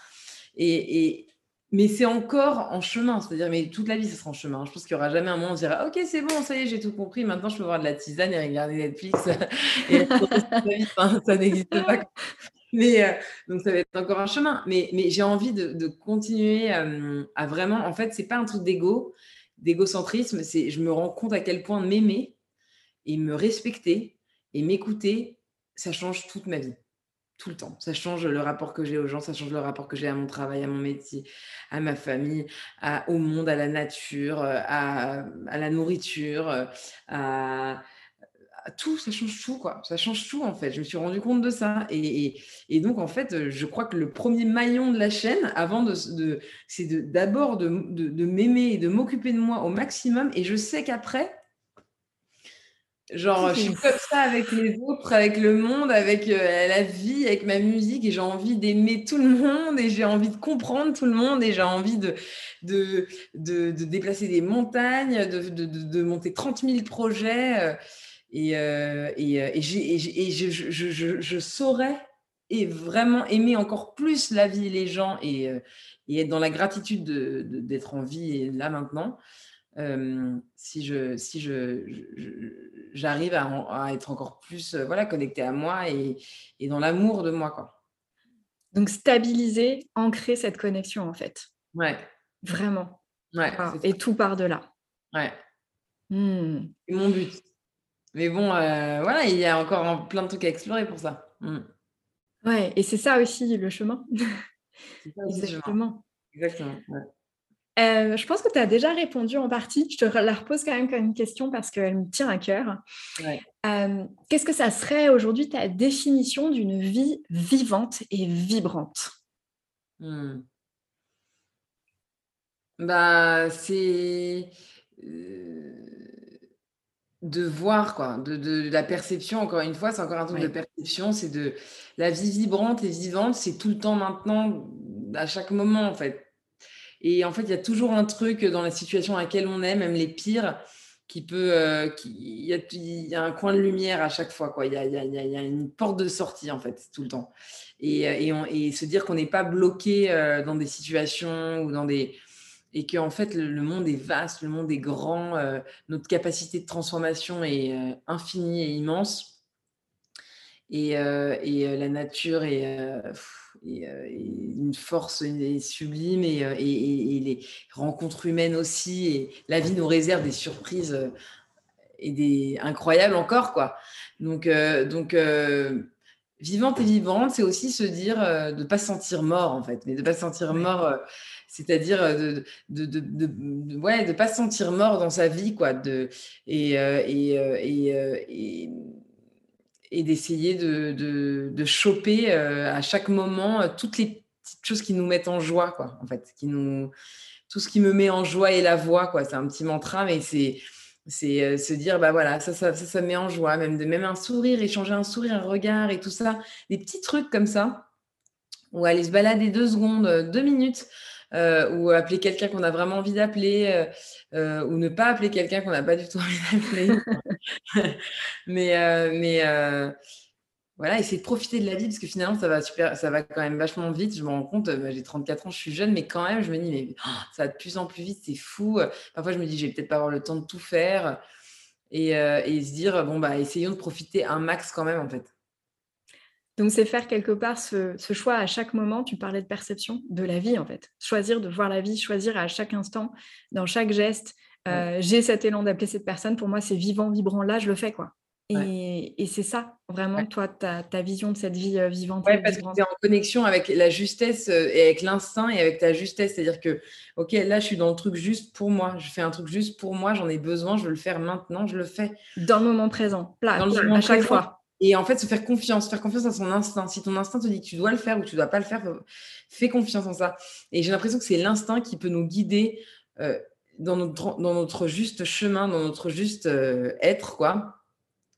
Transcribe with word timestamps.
Et, 0.56 1.26
mais 1.70 1.86
c'est 1.88 2.06
encore 2.06 2.68
en 2.70 2.80
chemin, 2.80 3.20
c'est-à-dire, 3.20 3.50
mais 3.50 3.68
toute 3.68 3.88
la 3.88 3.96
vie, 3.96 4.08
ce 4.08 4.16
sera 4.16 4.30
en 4.30 4.34
chemin. 4.34 4.64
Je 4.64 4.72
pense 4.72 4.86
qu'il 4.86 4.96
n'y 4.96 5.02
aura 5.02 5.10
jamais 5.10 5.28
un 5.28 5.36
moment 5.36 5.50
où 5.50 5.52
on 5.52 5.56
dira, 5.56 5.86
OK, 5.86 5.98
c'est 6.06 6.22
bon, 6.22 6.42
ça 6.42 6.56
y 6.56 6.62
est, 6.62 6.66
j'ai 6.66 6.80
tout 6.80 6.92
compris, 6.92 7.24
maintenant 7.24 7.50
je 7.50 7.58
peux 7.58 7.64
voir 7.64 7.78
de 7.78 7.84
la 7.84 7.94
tisane 7.94 8.32
et 8.32 8.40
regarder 8.40 8.76
Netflix. 8.76 9.20
et 9.90 10.06
ça 11.26 11.36
n'existe 11.36 11.68
pas. 11.68 12.00
Mais, 12.72 13.02
euh, 13.02 13.12
donc, 13.48 13.62
ça 13.62 13.72
va 13.72 13.78
être 13.78 13.96
encore 13.96 14.20
un 14.20 14.26
chemin. 14.26 14.62
Mais, 14.66 14.90
mais 14.92 15.10
j'ai 15.10 15.22
envie 15.22 15.52
de, 15.52 15.88
continuer 15.88 16.72
euh, 16.72 17.24
à 17.34 17.46
vraiment, 17.46 17.86
en 17.86 17.92
fait, 17.92 18.14
c'est 18.14 18.26
pas 18.26 18.36
un 18.36 18.44
truc 18.44 18.62
d'ego, 18.62 19.14
d'égocentrisme, 19.58 20.42
c'est 20.42 20.70
je 20.70 20.80
me 20.80 20.92
rends 20.92 21.08
compte 21.10 21.32
à 21.32 21.40
quel 21.40 21.62
point 21.62 21.80
m'aimer 21.80 22.34
et 23.06 23.16
me 23.16 23.34
respecter 23.34 24.16
et 24.54 24.62
m'écouter, 24.62 25.38
ça 25.74 25.92
change 25.92 26.28
toute 26.28 26.46
ma 26.46 26.58
vie 26.58 26.74
tout 27.38 27.50
le 27.50 27.56
temps. 27.56 27.76
Ça 27.80 27.94
change 27.94 28.26
le 28.26 28.40
rapport 28.40 28.74
que 28.74 28.84
j'ai 28.84 28.98
aux 28.98 29.06
gens, 29.06 29.20
ça 29.20 29.32
change 29.32 29.50
le 29.50 29.60
rapport 29.60 29.88
que 29.88 29.96
j'ai 29.96 30.08
à 30.08 30.14
mon 30.14 30.26
travail, 30.26 30.64
à 30.64 30.66
mon 30.66 30.78
métier, 30.78 31.24
à 31.70 31.80
ma 31.80 31.94
famille, 31.94 32.46
au 33.06 33.18
monde, 33.18 33.48
à 33.48 33.54
la 33.54 33.68
nature, 33.68 34.42
euh, 34.42 34.58
à, 34.66 35.24
la 35.46 35.70
nourriture, 35.70 36.48
euh, 36.48 36.64
à, 37.06 37.82
tout, 38.76 38.98
ça 38.98 39.10
change 39.10 39.42
tout, 39.42 39.58
quoi. 39.58 39.80
Ça 39.84 39.96
change 39.96 40.28
tout, 40.28 40.42
en 40.42 40.52
fait. 40.52 40.72
Je 40.72 40.80
me 40.80 40.84
suis 40.84 40.98
rendu 40.98 41.20
compte 41.20 41.40
de 41.40 41.48
ça. 41.48 41.86
Et, 41.90 42.42
et, 42.68 42.80
donc, 42.80 42.98
en 42.98 43.06
fait, 43.06 43.48
je 43.48 43.66
crois 43.66 43.86
que 43.86 43.96
le 43.96 44.10
premier 44.10 44.44
maillon 44.44 44.92
de 44.92 44.98
la 44.98 45.08
chaîne, 45.08 45.52
avant 45.54 45.84
de, 45.84 45.94
de 46.16 46.40
c'est 46.66 47.10
d'abord 47.10 47.56
de, 47.56 47.68
de, 47.68 48.08
de 48.08 48.24
m'aimer 48.26 48.72
et 48.72 48.78
de 48.78 48.88
m'occuper 48.88 49.32
de 49.32 49.38
moi 49.38 49.62
au 49.62 49.68
maximum. 49.68 50.30
Et 50.34 50.44
je 50.44 50.56
sais 50.56 50.84
qu'après, 50.84 51.37
Genre, 53.14 53.54
je 53.54 53.60
suis 53.60 53.74
comme 53.74 53.98
ça 54.10 54.20
avec 54.20 54.52
les 54.52 54.78
autres, 54.82 55.14
avec 55.14 55.38
le 55.38 55.54
monde, 55.54 55.90
avec 55.90 56.28
euh, 56.28 56.68
la 56.68 56.82
vie, 56.82 57.26
avec 57.26 57.46
ma 57.46 57.58
musique, 57.58 58.04
et 58.04 58.10
j'ai 58.10 58.20
envie 58.20 58.56
d'aimer 58.56 59.04
tout 59.04 59.16
le 59.16 59.30
monde, 59.30 59.80
et 59.80 59.88
j'ai 59.88 60.04
envie 60.04 60.28
de 60.28 60.36
comprendre 60.36 60.92
tout 60.92 61.06
le 61.06 61.14
monde, 61.14 61.42
et 61.42 61.54
j'ai 61.54 61.62
envie 61.62 61.96
de, 61.96 62.14
de, 62.62 63.06
de, 63.34 63.70
déplacer 63.70 64.28
des 64.28 64.42
montagnes, 64.42 65.26
de, 65.26 65.48
de, 65.48 66.02
monter 66.02 66.34
30 66.34 66.60
000 66.60 66.82
projets. 66.82 67.58
Euh, 67.60 67.74
et, 68.30 68.58
euh, 68.58 69.10
et, 69.16 69.36
et, 69.36 69.62
je, 69.62 70.50
je, 70.50 70.90
je, 70.90 71.20
je, 71.20 71.38
saurais 71.38 71.96
et 72.50 72.66
vraiment 72.66 73.24
aimer 73.26 73.56
encore 73.56 73.94
plus 73.94 74.32
la 74.32 74.48
vie 74.48 74.66
et 74.66 74.70
les 74.70 74.86
gens, 74.86 75.16
et, 75.22 75.48
et 76.08 76.20
être 76.20 76.28
dans 76.28 76.38
la 76.38 76.50
gratitude 76.50 77.04
d'être 77.66 77.94
en 77.94 78.02
vie 78.02 78.50
là 78.50 78.68
maintenant 78.68 79.16
si 80.56 80.84
je 80.84 81.16
si 81.16 81.40
je, 81.40 81.84
j'arrive 82.92 83.34
à, 83.34 83.92
être 83.92 84.10
encore 84.10 84.40
plus 84.40 84.74
voilà 84.74 85.06
connecté 85.06 85.42
à 85.42 85.52
moi 85.52 85.88
et, 85.88 86.16
et 86.58 86.68
dans 86.68 86.80
l'amour 86.80 87.22
de 87.22 87.30
moi 87.30 87.50
quoi. 87.50 87.82
Donc 88.72 88.88
stabiliser, 88.90 89.88
ancrer 89.94 90.36
cette 90.36 90.56
connexion 90.56 91.08
en 91.08 91.14
fait. 91.14 91.48
Ouais. 91.74 91.96
Vraiment. 92.42 93.02
Ouais. 93.34 93.52
et 93.82 93.94
tout 93.94 94.14
par 94.14 94.36
delà. 94.36 94.72
Ouais. 95.12 95.32
Mmh. 96.10 96.68
C'est 96.86 96.94
mon 96.94 97.10
but. 97.10 97.42
Mais 98.14 98.28
bon, 98.28 98.46
voilà, 98.46 99.24
il 99.24 99.36
y 99.36 99.44
a 99.44 99.58
encore 99.58 100.08
plein 100.08 100.22
de 100.22 100.28
trucs 100.28 100.44
à 100.44 100.48
explorer 100.48 100.86
pour 100.86 100.98
ça. 100.98 101.34
Mmh. 101.40 101.58
Ouais, 102.44 102.72
et 102.76 102.82
c'est 102.82 102.96
ça 102.96 103.20
aussi 103.20 103.56
le 103.56 103.70
chemin. 103.70 104.06
C'est 105.02 105.10
ça 105.10 105.22
aussi 105.26 105.40
Exactement. 105.40 106.04
Exactement. 106.32 106.76
Ouais. 106.88 107.00
Euh, 107.78 108.16
je 108.16 108.26
pense 108.26 108.42
que 108.42 108.50
tu 108.50 108.58
as 108.58 108.66
déjà 108.66 108.92
répondu 108.92 109.36
en 109.36 109.48
partie. 109.48 109.88
Je 109.90 109.96
te 109.96 110.04
la 110.04 110.34
repose 110.34 110.64
quand 110.64 110.74
même 110.74 110.90
comme 110.90 111.04
une 111.04 111.14
question 111.14 111.50
parce 111.50 111.70
qu'elle 111.70 111.96
me 111.96 112.10
tient 112.10 112.28
à 112.28 112.38
cœur. 112.38 112.78
Euh, 113.66 114.04
qu'est-ce 114.28 114.44
que 114.44 114.52
ça 114.52 114.70
serait 114.70 115.08
aujourd'hui 115.08 115.48
ta 115.48 115.68
définition 115.68 116.50
d'une 116.50 116.80
vie 116.80 117.22
vivante 117.30 118.02
et 118.10 118.26
vibrante? 118.26 119.12
Hmm. 120.00 120.40
bah, 122.80 123.48
C'est 123.50 124.50
euh, 125.04 125.86
de 127.22 127.44
voir, 127.44 127.94
quoi, 127.94 128.18
de, 128.18 128.68
la 128.70 128.82
perception, 128.82 129.40
encore 129.40 129.60
une 129.60 129.74
fois, 129.74 129.92
c'est 129.92 130.02
encore 130.02 130.18
un 130.18 130.26
truc 130.26 130.40
de 130.40 130.48
perception, 130.48 131.12
c'est 131.12 131.30
de 131.30 131.54
la 131.96 132.10
vie 132.10 132.30
vibrante 132.30 132.82
et 132.82 132.88
vivante, 132.88 133.34
c'est 133.34 133.56
tout 133.56 133.68
le 133.68 133.78
temps 133.78 133.94
maintenant, 133.94 134.68
à 135.14 135.26
chaque 135.26 135.50
moment, 135.50 135.88
en 135.88 135.94
fait 135.94 136.27
et 137.00 137.24
en 137.24 137.32
fait, 137.32 137.42
il 137.42 137.50
y 137.50 137.54
a 137.54 137.58
toujours 137.58 137.92
un 137.92 138.04
truc 138.04 138.44
dans 138.44 138.62
la 138.62 138.70
situation 138.70 139.16
à 139.16 139.22
laquelle 139.22 139.46
on 139.46 139.62
est, 139.62 139.76
même 139.76 139.94
les 139.94 140.08
pires, 140.08 140.58
qui 141.08 141.22
peut. 141.22 141.52
Euh, 141.52 141.88
il, 142.04 142.44
y 142.44 143.14
a, 143.14 143.24
un 143.24 143.32
coin 143.32 143.54
de 143.54 143.60
lumière 143.60 144.02
à 144.02 144.08
chaque 144.08 144.30
fois. 144.30 144.50
Quoi. 144.50 144.66
Il, 144.66 144.74
y 144.74 144.76
a, 144.76 145.42
une 145.42 145.70
porte 145.70 145.98
de 145.98 146.08
sortie, 146.08 146.50
en 146.50 146.60
fait, 146.60 146.88
tout 146.92 147.02
le 147.02 147.08
temps. 147.08 147.32
Et, 147.80 148.08
euh, 148.08 148.44
et, 148.50 148.72
se 148.72 148.84
dire 148.84 149.04
qu'on 149.04 149.14
n'est 149.14 149.26
pas 149.26 149.44
bloqué 149.44 150.10
euh, 150.10 150.44
dans 150.44 150.54
des 150.54 150.66
situations 150.66 151.62
ou 151.62 151.72
dans 151.72 151.84
des. 151.84 152.16
Et 152.74 152.86
qu'en 152.86 153.06
en 153.06 153.10
fait, 153.10 153.34
le, 153.34 153.62
monde 153.62 153.88
est 153.88 153.96
vaste, 153.96 154.42
le 154.42 154.50
monde 154.50 154.70
est 154.70 154.78
grand, 154.78 155.34
notre 155.88 156.06
capacité 156.06 156.60
de 156.60 156.66
transformation 156.66 157.42
est 157.42 157.74
infinie 158.06 158.62
et 158.62 158.68
immense. 158.72 159.42
Et, 160.68 160.90
et 160.90 161.76
la 161.78 161.88
nature 161.88 162.44
est 162.44 163.00
une 163.62 164.74
force 164.74 165.24
sublime 165.60 166.24
et, 166.24 166.38
et, 166.38 167.20
les 167.20 167.40
rencontres 167.74 168.26
humaines 168.26 168.56
aussi. 168.56 169.08
Et 169.08 169.30
la 169.48 169.60
vie 169.60 169.72
nous 169.72 169.86
réserve 169.86 170.22
des 170.22 170.32
surprises 170.32 171.10
et 171.98 172.12
des 172.12 172.58
incroyables 172.60 173.16
encore, 173.16 173.52
quoi. 173.52 173.76
Donc, 174.20 174.48
donc 174.88 175.16
vivante 176.40 176.80
et 176.80 176.84
vivante, 176.84 177.32
c'est 177.32 177.42
aussi 177.42 177.70
se 177.70 177.82
dire 177.82 178.16
de 178.16 178.62
ne 178.62 178.64
pas 178.64 178.78
se 178.78 178.86
sentir 178.86 179.22
mort, 179.22 179.52
en 179.52 179.62
fait, 179.62 179.84
mais 179.86 179.94
de 179.94 180.00
ne 180.00 180.04
pas 180.04 180.14
se 180.14 180.20
sentir 180.20 180.54
mort 180.54 180.94
c'est-à-dire 181.50 182.16
de 182.16 182.44
de, 182.68 182.84
de, 182.84 183.00
de, 183.00 183.76
ouais, 183.78 184.04
de 184.04 184.12
pas 184.12 184.28
se 184.28 184.36
sentir 184.36 184.70
mort 184.70 184.98
dans 184.98 185.10
sa 185.10 185.28
vie, 185.28 185.54
quoi, 185.54 185.72
de, 185.72 186.10
et, 186.46 186.72
et, 186.72 187.34
et, 187.34 187.88
et 188.28 188.70
d'essayer 189.90 190.54
de, 190.54 190.92
de, 190.92 191.50
de, 191.52 191.64
choper 191.64 192.32
à 192.32 192.82
chaque 192.82 193.08
moment 193.08 193.68
toutes 193.68 193.98
les 193.98 194.24
petites 194.42 194.64
choses 194.64 194.82
qui 194.82 194.94
nous 194.94 195.06
mettent 195.06 195.28
en 195.28 195.40
joie, 195.40 195.72
quoi, 195.72 195.98
en 196.02 196.06
fait, 196.06 196.32
qui 196.38 196.46
nous, 196.46 196.90
tout 197.48 197.60
ce 197.60 197.68
qui 197.68 197.80
me 197.80 197.92
met 197.92 198.10
en 198.10 198.24
joie 198.24 198.52
et 198.52 198.62
la 198.62 198.76
voix, 198.76 199.06
quoi. 199.06 199.24
C'est 199.24 199.34
un 199.34 199.46
petit 199.46 199.64
mantra, 199.64 200.04
mais 200.04 200.20
c'est 200.20 200.60
c'est 201.08 201.56
se 201.56 201.72
dire 201.72 201.98
bah 201.98 202.12
voilà 202.12 202.38
ça 202.38 202.52
ça, 202.52 202.74
ça 202.74 202.84
ça 202.84 203.00
met 203.00 203.16
en 203.16 203.30
joie 203.30 203.56
même 203.56 203.78
de 203.78 203.84
même 203.86 204.04
un 204.04 204.14
sourire 204.14 204.62
échanger 204.62 204.92
un 204.92 205.04
sourire 205.04 205.32
un 205.32 205.40
regard 205.40 205.90
et 205.90 206.00
tout 206.00 206.10
ça 206.10 206.38
des 206.68 206.76
petits 206.76 207.00
trucs 207.00 207.30
comme 207.30 207.46
ça 207.46 207.88
ou 208.72 208.84
aller 208.84 209.04
se 209.04 209.10
balader 209.10 209.48
deux 209.48 209.68
secondes 209.68 210.30
deux 210.30 210.42
minutes 210.42 210.86
euh, 211.34 211.76
ou 211.76 211.90
appeler 211.90 212.18
quelqu'un 212.18 212.48
qu'on 212.48 212.62
a 212.62 212.70
vraiment 212.70 212.96
envie 212.96 213.12
d'appeler, 213.12 213.66
euh, 213.66 213.84
euh, 214.34 214.64
ou 214.64 214.78
ne 214.78 214.88
pas 214.88 215.06
appeler 215.06 215.30
quelqu'un 215.30 215.60
qu'on 215.60 215.70
n'a 215.70 215.82
pas 215.82 215.96
du 215.96 216.08
tout 216.08 216.18
envie 216.18 216.38
d'appeler. 216.52 216.88
mais 218.46 219.10
mais 219.12 219.94
voilà, 220.78 221.00
essayer 221.00 221.18
de 221.18 221.24
profiter 221.24 221.58
de 221.58 221.66
la 221.66 221.74
vie 221.74 221.86
parce 221.86 221.98
que 221.98 222.06
finalement, 222.06 222.38
ça 222.38 222.46
va, 222.46 222.62
super, 222.62 222.96
ça 222.96 223.10
va 223.10 223.24
quand 223.24 223.40
même 223.40 223.58
vachement 223.58 223.90
vite. 223.90 224.16
Je 224.16 224.22
me 224.22 224.28
rends 224.28 224.44
compte, 224.44 224.70
bah, 224.70 224.92
j'ai 224.92 225.02
34 225.02 225.48
ans, 225.48 225.50
je 225.50 225.58
suis 225.58 225.74
jeune, 225.74 225.92
mais 225.92 226.06
quand 226.06 226.22
même, 226.22 226.40
je 226.40 226.52
me 226.52 226.56
dis, 226.58 226.70
mais 226.70 226.94
oh, 227.04 227.10
ça 227.34 227.46
va 227.46 227.48
de 227.48 227.56
plus 227.56 227.78
en 227.78 227.86
plus 227.86 228.04
vite, 228.04 228.20
c'est 228.24 228.36
fou. 228.36 228.80
Parfois, 229.12 229.32
je 229.32 229.38
me 229.38 229.44
dis, 229.46 229.58
je 229.58 229.66
vais 229.66 229.72
peut-être 229.72 229.88
pas 229.88 229.96
avoir 229.96 230.10
le 230.10 230.22
temps 230.22 230.36
de 230.36 230.46
tout 230.46 230.60
faire. 230.60 231.20
Et, 231.90 232.10
et 232.10 232.62
se 232.62 232.72
dire, 232.72 233.04
bon, 233.04 233.18
bah, 233.18 233.36
essayons 233.38 233.70
de 233.70 233.76
profiter 233.76 234.24
un 234.24 234.38
max 234.38 234.70
quand 234.70 234.84
même, 234.84 235.00
en 235.00 235.08
fait. 235.08 235.34
Donc, 236.58 236.72
c'est 236.72 236.84
faire 236.84 237.06
quelque 237.06 237.32
part 237.32 237.56
ce, 237.56 237.96
choix 238.12 238.34
à 238.34 238.46
chaque 238.46 238.74
moment, 238.74 239.04
tu 239.04 239.16
parlais 239.16 239.40
de 239.40 239.46
perception, 239.46 240.02
de 240.10 240.24
la 240.24 240.38
vie 240.38 240.58
en 240.58 240.66
fait. 240.66 240.90
Choisir 240.98 241.40
de 241.40 241.48
voir 241.48 241.68
la 241.68 241.80
vie, 241.80 241.96
choisir 241.96 242.36
à 242.36 242.48
chaque 242.48 242.74
instant, 242.74 243.12
dans 243.52 243.64
chaque 243.64 243.92
geste. 243.92 244.34
Euh, 244.66 244.98
j'ai 245.00 245.22
cet 245.22 245.44
élan 245.44 245.62
d'appeler 245.62 245.86
cette 245.86 246.04
personne, 246.04 246.36
pour 246.36 246.48
moi 246.48 246.60
c'est 246.60 246.76
vivant, 246.76 247.10
vibrant, 247.10 247.42
là 247.42 247.58
je 247.58 247.68
le 247.68 247.74
fais 247.74 247.92
quoi. 247.92 248.12
Et, 248.50 249.26
c'est 249.26 249.42
ça, 249.42 249.76
vraiment, 249.90 250.24
toi, 250.24 250.48
ta, 250.48 250.82
ta, 250.82 251.02
vision 251.02 251.32
de 251.32 251.36
cette 251.36 251.54
vie 251.54 251.78
euh, 251.78 251.88
vivante. 251.88 252.24
Oui, 252.26 252.40
parce 252.42 252.56
que 252.56 252.62
tu 252.62 252.80
es 252.80 252.82
en 252.82 252.86
connexion 253.02 253.44
avec 253.44 253.68
la 253.68 253.90
justesse 253.90 254.48
euh, 254.48 254.70
et 254.72 254.84
avec 254.84 255.02
l'instinct 255.02 255.50
et 255.50 255.60
avec 255.60 255.78
ta 255.78 255.92
justesse. 255.92 256.34
C'est-à-dire 256.34 256.58
que, 256.58 256.80
OK, 257.16 257.32
là, 257.32 257.60
je 257.60 257.66
suis 257.66 257.76
dans 257.76 257.90
le 257.90 257.94
truc 257.94 258.14
juste 258.14 258.56
pour 258.56 258.70
moi. 258.70 258.94
Je 258.98 259.10
fais 259.10 259.20
un 259.20 259.30
truc 259.30 259.48
juste 259.48 259.78
pour 259.78 259.94
moi, 259.94 260.14
j'en 260.14 260.30
ai 260.30 260.38
besoin, 260.38 260.78
je 260.78 260.84
veux 260.84 260.90
le 260.90 260.96
faire 260.96 261.20
maintenant, 261.20 261.66
je 261.66 261.76
le 261.76 261.84
fais. 261.84 262.12
Dans 262.38 262.58
le 262.58 262.64
moment 262.64 262.88
présent, 262.88 263.36
là, 263.42 263.62
à 263.62 264.00
chaque 264.00 264.22
fois. 264.22 264.57
Et 264.80 264.94
en 264.94 265.04
fait, 265.04 265.18
se 265.18 265.26
faire 265.26 265.44
confiance, 265.44 265.88
faire 265.88 266.00
confiance 266.00 266.26
à 266.26 266.32
son 266.32 266.50
instinct. 266.52 266.86
Si 266.86 267.02
ton 267.02 267.16
instinct 267.16 267.40
te 267.40 267.48
dit 267.48 267.60
que 267.60 267.66
tu 267.66 267.76
dois 267.76 267.90
le 267.90 267.96
faire 267.96 268.18
ou 268.18 268.20
que 268.22 268.26
tu 268.26 268.36
ne 268.36 268.40
dois 268.40 268.46
pas 268.46 268.58
le 268.58 268.64
faire, 268.64 268.82
fais 269.48 269.68
confiance 269.68 270.06
en 270.06 270.12
ça. 270.12 270.36
Et 270.72 270.82
j'ai 270.82 270.92
l'impression 270.92 271.18
que 271.18 271.24
c'est 271.24 271.36
l'instinct 271.36 271.80
qui 271.80 271.96
peut 271.96 272.08
nous 272.08 272.24
guider 272.24 272.80
euh, 273.20 273.38
dans, 273.78 273.96
notre, 273.96 274.86
juste 274.86 275.24
chemin, 275.24 275.68
dans 275.68 275.80
notre 275.80 276.10
juste 276.10 276.46
euh, 276.46 276.92
être, 277.00 277.36
quoi. 277.36 277.74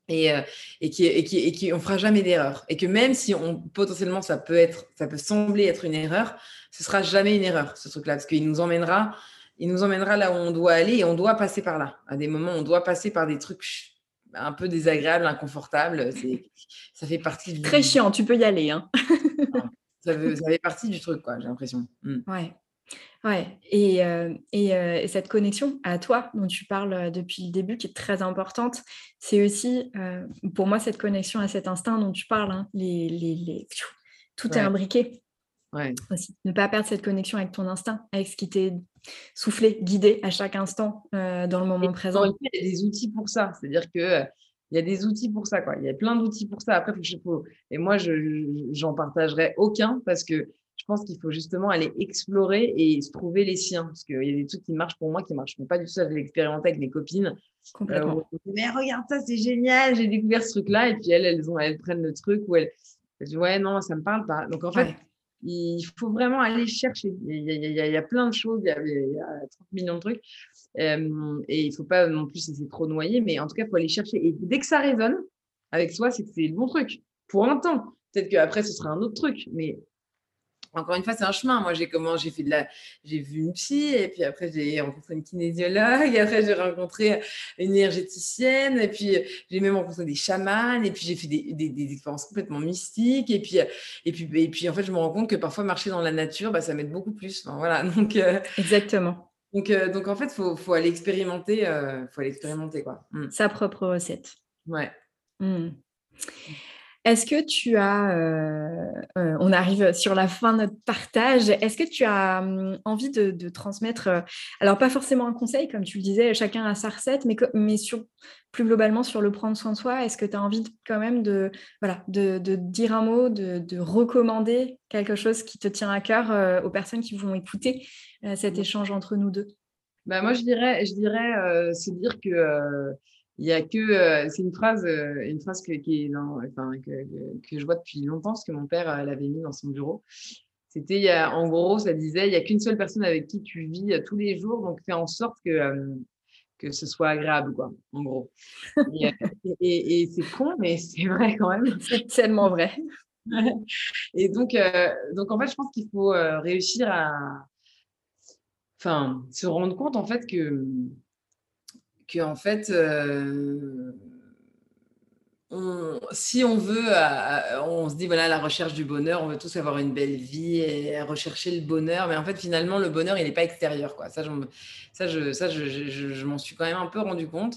Et, 0.09 0.32
euh, 0.32 0.41
et, 0.80 0.91
qui, 0.91 1.72
on 1.72 1.78
fera 1.78 1.99
jamais 1.99 2.22
d'erreur. 2.22 2.64
Et 2.68 2.76
que 2.76 2.86
même 2.86 3.14
si 3.14 3.34
potentiellement 3.74 4.22
ça 4.22 4.38
peut, 4.38 4.57
être, 4.57 4.86
ça 4.99 5.07
peut 5.07 5.18
sembler 5.18 5.66
être 5.66 5.84
une 5.84 5.95
erreur, 5.95 6.34
ce 6.72 6.82
sera 6.82 7.03
jamais 7.03 7.36
une 7.36 7.45
erreur, 7.45 7.76
ce 7.76 7.88
truc-là, 7.88 8.14
parce 8.14 8.26
qu'il 8.26 8.45
nous 8.49 8.61
emmènera, 8.61 9.14
il 9.59 9.68
nous 9.68 9.82
emmènera 9.82 10.16
là 10.16 10.32
où 10.32 10.34
on 10.34 10.51
doit 10.51 10.72
aller 10.72 10.97
et 10.97 11.05
on 11.05 11.14
doit 11.14 11.34
passer 11.34 11.62
par 11.62 11.78
là. 11.78 11.99
À 12.09 12.16
des 12.16 12.26
moments, 12.26 12.53
on 12.53 12.62
doit 12.62 12.82
passer 12.82 13.11
par 13.11 13.26
des 13.26 13.38
trucs 13.38 13.89
un 14.34 14.52
peu 14.52 14.68
désagréable, 14.68 15.26
inconfortable. 15.26 16.12
Ça 16.94 17.06
fait 17.06 17.18
partie 17.18 17.52
du... 17.54 17.62
Très 17.62 17.82
chiant, 17.82 18.10
tu 18.10 18.24
peux 18.24 18.36
y 18.36 18.44
aller. 18.44 18.70
Hein. 18.70 18.88
ça, 20.04 20.14
fait, 20.18 20.58
partie 20.58 20.88
du 20.88 21.00
truc, 21.00 21.22
quoi, 21.22 21.38
j'ai 21.38 21.48
l'impression. 21.48 21.86
Mm. 22.02 22.18
Ouais. 22.26 22.54
Ouais, 23.22 23.58
et, 23.70 24.04
euh, 24.04 24.34
euh, 24.54 24.94
et, 25.02 25.06
cette 25.06 25.28
connexion 25.28 25.78
à 25.84 25.98
toi 25.98 26.30
dont 26.34 26.46
tu 26.46 26.64
parles 26.64 26.92
euh, 26.92 27.10
depuis 27.10 27.44
le 27.46 27.52
début, 27.52 27.76
qui 27.76 27.86
est 27.86 27.94
très 27.94 28.22
importante, 28.22 28.82
c'est 29.18 29.44
aussi 29.44 29.92
pour 30.54 30.66
moi 30.66 30.80
cette 30.80 30.96
connexion 30.96 31.40
à 31.40 31.48
cet 31.48 31.68
instinct 31.68 31.98
dont 31.98 32.12
tu 32.12 32.26
parles. 32.26 32.50
Hein, 32.50 32.68
les, 32.72 33.08
les, 33.08 33.68
tout 34.36 34.50
est 34.56 34.60
imbriqué. 34.60 35.22
Ouais. 35.72 35.94
Aussi. 36.10 36.34
Ne 36.44 36.52
pas 36.52 36.68
perdre 36.68 36.88
cette 36.88 37.04
connexion 37.04 37.38
avec 37.38 37.52
ton 37.52 37.68
instinct, 37.68 38.06
avec 38.12 38.26
ce 38.26 38.36
qui 38.36 38.48
t'est 38.48 38.74
soufflé, 39.34 39.78
guidé 39.82 40.20
à 40.22 40.30
chaque 40.30 40.57
instant 40.57 41.05
euh, 41.14 41.46
dans 41.46 41.61
le 41.61 41.66
moment 41.66 41.92
présent. 41.92 42.24
Il 42.24 42.51
y 42.53 42.59
a 42.59 42.62
des 42.62 42.84
outils 42.84 43.11
pour 43.11 43.28
ça. 43.28 43.53
C'est-à-dire 43.59 43.90
que 43.92 43.98
euh, 43.98 44.24
il 44.70 44.76
y 44.76 44.78
a 44.78 44.82
des 44.82 45.05
outils 45.05 45.30
pour 45.30 45.46
ça. 45.46 45.61
Quoi. 45.62 45.76
Il 45.78 45.84
y 45.84 45.88
a 45.88 45.94
plein 45.94 46.16
d'outils 46.16 46.46
pour 46.46 46.62
ça. 46.62 46.74
Après, 46.74 46.92
faut, 47.24 47.44
et 47.70 47.78
moi, 47.78 47.98
je 47.98 48.68
j'en 48.72 48.94
partagerai 48.94 49.55
aucun 49.57 50.01
parce 50.07 50.22
que 50.24 50.48
je 50.76 50.84
pense 50.86 51.05
qu'il 51.05 51.18
faut 51.20 51.30
justement 51.30 51.68
aller 51.68 51.92
explorer 51.98 52.72
et 52.76 53.01
se 53.03 53.11
trouver 53.11 53.44
les 53.44 53.57
siens. 53.57 53.84
Parce 53.84 54.05
qu'il 54.05 54.22
y 54.22 54.32
a 54.32 54.36
des 54.36 54.46
trucs 54.46 54.62
qui 54.62 54.72
marchent 54.72 54.96
pour 54.98 55.11
moi, 55.11 55.22
qui 55.22 55.32
ne 55.32 55.38
marchent 55.38 55.57
pas 55.68 55.76
du 55.76 55.84
tout. 55.84 55.92
Je 55.96 56.03
l'ai 56.03 56.20
expérimenté 56.20 56.68
avec 56.68 56.80
mes 56.80 56.88
copines. 56.88 57.36
Complètement. 57.74 58.18
Euh, 58.18 58.38
mais 58.46 58.70
regarde 58.70 59.05
ça, 59.09 59.20
c'est 59.20 59.36
génial, 59.36 59.94
j'ai 59.94 60.07
découvert 60.07 60.42
ce 60.42 60.53
truc-là. 60.53 60.88
Et 60.88 60.94
puis 60.94 61.11
elles, 61.11 61.26
elles, 61.26 61.51
ont, 61.51 61.59
elles 61.59 61.78
prennent 61.78 62.03
le 62.03 62.14
truc 62.14 62.42
où 62.46 62.57
elles, 62.57 62.70
disent 63.20 63.36
Ouais, 63.36 63.59
non, 63.59 63.80
ça 63.80 63.96
me 63.96 64.03
parle 64.03 64.26
pas. 64.26 64.46
Donc 64.46 64.64
en 64.64 64.72
fait, 64.72 64.94
il 65.43 65.82
faut 65.99 66.11
vraiment 66.11 66.41
aller 66.41 66.66
chercher. 66.66 67.12
Il 67.26 67.49
y, 67.49 67.97
a, 67.97 68.03
plein 68.03 68.28
de 68.28 68.34
choses, 68.34 68.61
il 68.64 68.68
y, 68.68 68.70
a, 68.70 68.76
30 68.76 69.72
millions 69.72 69.95
de 69.95 70.01
trucs. 70.01 70.20
Euh, 70.78 71.43
et 71.49 71.62
il 71.62 71.70
ne 71.70 71.74
faut 71.74 71.84
pas 71.84 72.07
non 72.07 72.26
plus 72.26 72.49
essayer 72.49 72.68
trop 72.68 72.86
noyer, 72.86 73.20
mais 73.20 73.38
en 73.38 73.47
tout 73.47 73.55
cas, 73.55 73.64
il 73.64 73.70
faut 73.70 73.76
aller 73.76 73.88
chercher. 73.88 74.24
Et 74.24 74.34
dès 74.38 74.59
que 74.59 74.66
ça 74.66 74.80
résonne 74.80 75.16
avec 75.72 75.93
soi, 75.93 76.11
c'est 76.11 76.24
que 76.24 76.30
c'est 76.34 76.49
le 76.49 76.55
bon 76.55 76.66
truc. 76.66 77.03
Pour 77.28 77.49
un 77.49 77.59
temps. 77.59 77.84
Peut-être 78.12 78.28
qu'après, 78.28 78.62
ce 78.62 78.72
sera 78.72 78.91
un 78.91 78.99
autre 78.99 79.14
truc. 79.14 79.49
Mais 79.53 79.78
encore 80.72 80.94
une 80.94 81.02
fois, 81.02 81.14
c'est 81.14 81.24
un 81.24 81.32
chemin. 81.32 81.60
Moi, 81.60 81.74
j'ai 81.74 81.88
comment 81.88 82.16
j'ai 82.16 82.30
fait 82.30 82.42
de 82.42 82.50
la, 82.50 82.68
j'ai 83.04 83.20
vu 83.20 83.40
une 83.40 83.52
psy, 83.52 83.94
et 83.94 84.08
puis 84.08 84.24
après 84.24 84.50
j'ai 84.52 84.80
rencontré 84.80 85.14
une 85.14 85.22
kinésiologue, 85.22 86.12
et 86.14 86.20
après 86.20 86.44
j'ai 86.44 86.54
rencontré 86.54 87.20
une 87.58 87.72
énergéticienne, 87.72 88.78
et 88.78 88.88
puis 88.88 89.18
j'ai 89.50 89.60
même 89.60 89.76
rencontré 89.76 90.04
des 90.04 90.14
chamans, 90.14 90.82
et 90.82 90.90
puis 90.90 91.06
j'ai 91.06 91.16
fait 91.16 91.26
des, 91.26 91.52
des, 91.52 91.92
expériences 91.92 92.26
complètement 92.26 92.60
mystiques, 92.60 93.30
et 93.30 93.40
puis 93.40 93.58
et 94.04 94.12
puis 94.12 94.28
et 94.42 94.48
puis 94.48 94.68
en 94.68 94.72
fait, 94.72 94.84
je 94.84 94.92
me 94.92 94.98
rends 94.98 95.10
compte 95.10 95.28
que 95.28 95.36
parfois 95.36 95.64
marcher 95.64 95.90
dans 95.90 96.00
la 96.00 96.12
nature, 96.12 96.52
bah, 96.52 96.60
ça 96.60 96.74
m'aide 96.74 96.90
beaucoup 96.90 97.12
plus. 97.12 97.46
voilà, 97.46 97.82
donc 97.96 98.16
euh, 98.16 98.40
exactement. 98.58 99.32
Donc 99.52 99.70
euh, 99.70 99.88
donc 99.88 100.06
en 100.06 100.14
fait, 100.14 100.30
faut 100.30 100.56
faut 100.56 100.74
aller 100.74 100.88
expérimenter, 100.88 101.66
euh, 101.66 102.06
faut 102.08 102.20
aller 102.20 102.30
expérimenter 102.30 102.82
quoi. 102.84 103.06
Mmh. 103.10 103.30
Sa 103.30 103.48
propre 103.48 103.88
recette. 103.88 104.34
Ouais. 104.66 104.92
Mmh. 105.40 105.70
Est-ce 107.05 107.24
que 107.24 107.42
tu 107.42 107.76
as, 107.76 108.14
euh, 108.14 108.92
euh, 109.16 109.36
on 109.40 109.53
arrive 109.53 109.92
sur 109.94 110.14
la 110.14 110.28
fin 110.28 110.53
de 110.53 110.59
notre 110.59 110.76
partage, 110.84 111.48
est-ce 111.48 111.78
que 111.78 111.88
tu 111.88 112.05
as 112.05 112.40
hum, 112.42 112.78
envie 112.84 113.09
de, 113.11 113.48
transmettre, 113.48 114.09
euh, 114.09 114.20
alors 114.61 114.76
pas 114.76 114.90
forcément 114.90 115.26
un 115.26 115.32
conseil, 115.32 115.66
comme 115.68 115.82
tu 115.82 115.96
le 115.96 116.03
disais, 116.03 116.34
chacun 116.34 116.66
a 116.66 116.74
sa 116.74 116.90
recette, 116.90 117.24
mais, 117.24 117.36
mais 117.55 117.78
sur, 117.78 118.05
plus 118.53 118.64
globalement 118.64 119.03
sur 119.03 119.22
le 119.22 119.32
prendre 119.32 119.57
soin 119.57 119.72
de 119.72 119.78
soi, 119.78 120.05
est-ce 120.05 120.18
que 120.18 120.26
tu 120.26 120.36
as 120.36 120.42
envie 120.42 120.64
quand 120.86 120.98
même 120.98 121.22
de, 121.22 121.51
voilà, 121.80 122.05
de, 122.09 122.38
dire 122.57 122.92
un 122.92 123.03
mot, 123.03 123.30
de, 123.30 123.78
recommander 123.78 124.78
quelque 124.90 125.14
chose 125.14 125.42
qui 125.42 125.59
te 125.59 125.68
tient 125.68 125.90
à 125.90 126.01
cœur 126.01 126.64
aux 126.64 126.70
personnes 126.70 127.01
qui 127.01 127.16
vont 127.16 127.34
écouter 127.34 127.86
cet 128.34 128.59
mmh. 128.59 128.61
échange 128.61 128.90
entre 128.90 129.16
nous 129.16 129.30
deux? 129.30 129.48
Bah 130.05 130.20
moi, 130.20 130.34
je 130.34 130.42
dirais, 130.42 130.84
je 130.84 130.94
dirais 130.94 131.72
c'est 131.72 131.98
dire 131.98 132.18
que 132.22 132.94
il 133.41 133.47
y 133.47 133.53
a 133.53 133.62
que 133.62 133.78
euh, 133.78 134.28
c'est 134.28 134.43
une 134.43 134.53
phrase 134.55 134.84
euh, 134.84 135.22
une 135.22 135.41
phrase 135.41 135.62
que, 135.62 135.72
qui 135.72 136.05
est 136.05 136.09
dans, 136.11 136.38
enfin, 136.47 136.72
que, 136.84 136.91
que, 137.41 137.59
je 137.59 137.64
vois 137.64 137.76
depuis 137.76 138.03
longtemps 138.03 138.32
parce 138.32 138.45
que 138.45 138.53
mon 138.53 138.66
père 138.66 138.88
euh, 138.88 139.03
l'avait 139.03 139.28
mis 139.28 139.41
dans 139.41 139.53
son 139.53 139.70
bureau. 139.70 140.05
C'était 140.68 141.11
en 141.24 141.49
gros 141.49 141.78
ça 141.78 141.95
disait 141.95 142.28
il 142.28 142.32
y 142.34 142.36
a 142.36 142.43
qu'une 142.43 142.61
seule 142.61 142.76
personne 142.76 143.03
avec 143.03 143.26
qui 143.28 143.43
tu 143.43 143.66
vis 143.66 143.99
tous 144.07 144.16
les 144.16 144.38
jours 144.38 144.62
donc 144.62 144.78
fais 144.84 144.93
en 144.93 145.07
sorte 145.07 145.38
que 145.45 145.74
que 146.59 146.70
ce 146.70 146.86
soit 146.86 147.09
agréable 147.09 147.55
quoi 147.55 147.72
en 147.93 148.03
gros. 148.03 148.30
Et, 149.61 150.03
et, 150.03 150.07
c'est 150.07 150.30
con 150.36 150.55
mais 150.59 150.76
c'est 150.76 151.07
vrai 151.07 151.34
quand 151.36 151.49
même. 151.49 151.78
C'est 151.80 152.07
tellement 152.09 152.51
vrai. 152.51 152.70
Et 154.14 154.28
donc 154.28 154.55
donc 155.14 155.30
en 155.32 155.41
fait 155.41 155.49
je 155.49 155.55
pense 155.55 155.72
qu'il 155.72 155.88
faut 155.91 156.11
réussir 156.11 156.88
à 156.91 157.11
enfin 158.78 159.26
se 159.30 159.47
rendre 159.47 159.74
compte 159.76 159.97
en 159.97 160.07
fait 160.07 160.26
que 160.26 160.66
que 162.11 162.20
en 162.20 162.36
fait, 162.36 162.70
euh, 162.70 163.92
si 166.12 166.44
on 166.44 166.56
veut, 166.56 166.92
on 167.64 167.88
se 167.88 167.96
dit 167.96 168.06
voilà 168.06 168.28
la 168.28 168.38
recherche 168.38 168.72
du 168.72 168.84
bonheur, 168.84 169.22
on 169.22 169.28
veut 169.28 169.38
tous 169.38 169.56
avoir 169.56 169.78
une 169.78 169.92
belle 169.92 170.16
vie 170.16 170.58
et 170.58 171.02
rechercher 171.02 171.50
le 171.50 171.66
bonheur, 171.66 172.06
mais 172.06 172.16
en 172.16 172.24
fait 172.24 172.38
finalement 172.38 172.78
le 172.78 172.88
bonheur 172.88 173.18
il 173.18 173.24
n'est 173.24 173.32
pas 173.32 173.42
extérieur 173.42 173.96
quoi. 173.96 174.08
Ça, 174.11 174.22
je, 174.22 175.32
ça, 175.32 175.48
je, 175.48 176.24
m'en 176.24 176.38
suis 176.38 176.54
quand 176.54 176.66
même 176.66 176.76
un 176.76 176.86
peu 176.86 177.00
rendu 177.00 177.26
compte 177.26 177.56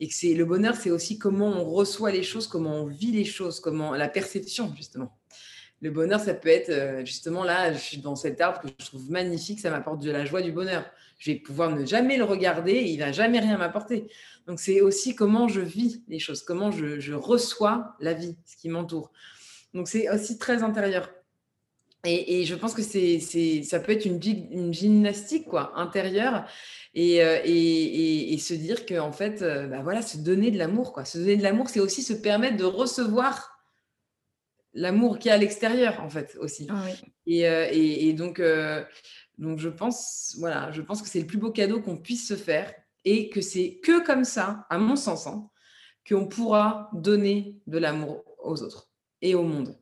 et 0.00 0.08
que 0.08 0.14
c'est 0.14 0.34
le 0.34 0.44
bonheur, 0.44 0.74
c'est 0.74 0.90
aussi 0.90 1.18
comment 1.18 1.48
on 1.48 1.64
reçoit 1.64 2.10
les 2.10 2.22
choses, 2.22 2.46
comment 2.46 2.82
on 2.82 2.86
vit 2.86 3.12
les 3.12 3.24
choses, 3.24 3.60
comment 3.60 3.92
la 3.92 4.08
perception 4.08 4.72
justement. 4.76 5.16
Le 5.82 5.90
bonheur, 5.90 6.20
ça 6.20 6.34
peut 6.34 6.50
être 6.50 7.06
justement 7.06 7.42
là, 7.42 7.72
je 7.72 7.78
suis 7.78 7.98
dans 7.98 8.16
cet 8.16 8.42
arbre 8.42 8.60
que 8.60 8.68
je 8.78 8.84
trouve 8.84 9.10
magnifique, 9.10 9.60
ça 9.60 9.70
m'apporte 9.70 10.02
de 10.02 10.10
la 10.10 10.26
joie, 10.26 10.42
du 10.42 10.52
bonheur. 10.52 10.84
Je 11.20 11.32
vais 11.32 11.38
pouvoir 11.38 11.70
ne 11.76 11.84
jamais 11.84 12.16
le 12.16 12.24
regarder 12.24 12.72
et 12.72 12.90
il 12.90 12.98
va 12.98 13.12
jamais 13.12 13.38
rien 13.38 13.58
m'apporter. 13.58 14.06
Donc 14.46 14.58
c'est 14.58 14.80
aussi 14.80 15.14
comment 15.14 15.48
je 15.48 15.60
vis 15.60 16.02
les 16.08 16.18
choses, 16.18 16.42
comment 16.42 16.70
je, 16.70 17.12
reçois 17.12 17.94
la 18.00 18.14
vie, 18.14 18.36
ce 18.46 18.56
qui 18.56 18.70
m'entoure. 18.70 19.12
Donc 19.74 19.86
c'est 19.86 20.10
aussi 20.10 20.38
très 20.38 20.62
intérieur. 20.64 21.10
Et, 22.04 22.46
je 22.46 22.54
pense 22.54 22.72
que 22.72 22.80
c'est, 22.80 23.20
ça 23.62 23.78
peut 23.78 23.92
être 23.92 24.06
une, 24.06 24.18
une 24.50 24.72
gymnastique 24.72 25.46
quoi, 25.46 25.78
intérieure 25.78 26.46
et, 26.94 27.22
euh, 27.22 27.38
et, 27.44 28.32
et, 28.32 28.38
se 28.38 28.54
dire 28.54 28.86
que 28.86 28.98
en 28.98 29.12
fait, 29.12 29.42
euh, 29.42 29.66
bah 29.66 29.82
voilà, 29.82 30.00
se 30.00 30.16
donner 30.16 30.50
de 30.50 30.56
l'amour. 30.56 30.94
Quoi. 30.94 31.04
Se 31.04 31.18
donner 31.18 31.36
de 31.36 31.42
l'amour, 31.42 31.68
c'est 31.68 31.78
aussi 31.78 32.02
se 32.02 32.14
permettre 32.14 32.56
de 32.56 32.64
recevoir 32.64 33.60
l'amour 34.72 35.18
qui 35.18 35.28
est 35.28 35.32
à 35.32 35.36
l'extérieur 35.36 36.00
en 36.00 36.08
fait 36.08 36.36
aussi. 36.40 36.68
Ah 36.70 36.84
euh, 37.28 37.68
et, 37.70 38.12
donc, 38.14 38.40
donc 39.40 39.58
je 39.58 39.70
pense, 39.70 40.36
voilà, 40.38 40.70
je 40.70 40.82
pense 40.82 41.00
que 41.00 41.08
c'est 41.08 41.20
le 41.20 41.26
plus 41.26 41.38
beau 41.38 41.50
cadeau 41.50 41.80
qu'on 41.80 41.96
puisse 41.96 42.28
se 42.28 42.36
faire 42.36 42.74
et 43.06 43.30
que 43.30 43.40
c'est 43.40 43.80
que 43.82 44.04
comme 44.04 44.24
ça, 44.24 44.66
à 44.68 44.76
mon 44.76 44.96
sens, 44.96 45.26
hein, 45.26 45.48
qu'on 46.06 46.26
pourra 46.26 46.90
donner 46.92 47.56
de 47.66 47.78
l'amour 47.78 48.22
aux 48.38 48.62
autres 48.62 48.90
et 49.22 49.34
au 49.34 49.42
monde. 49.42 49.80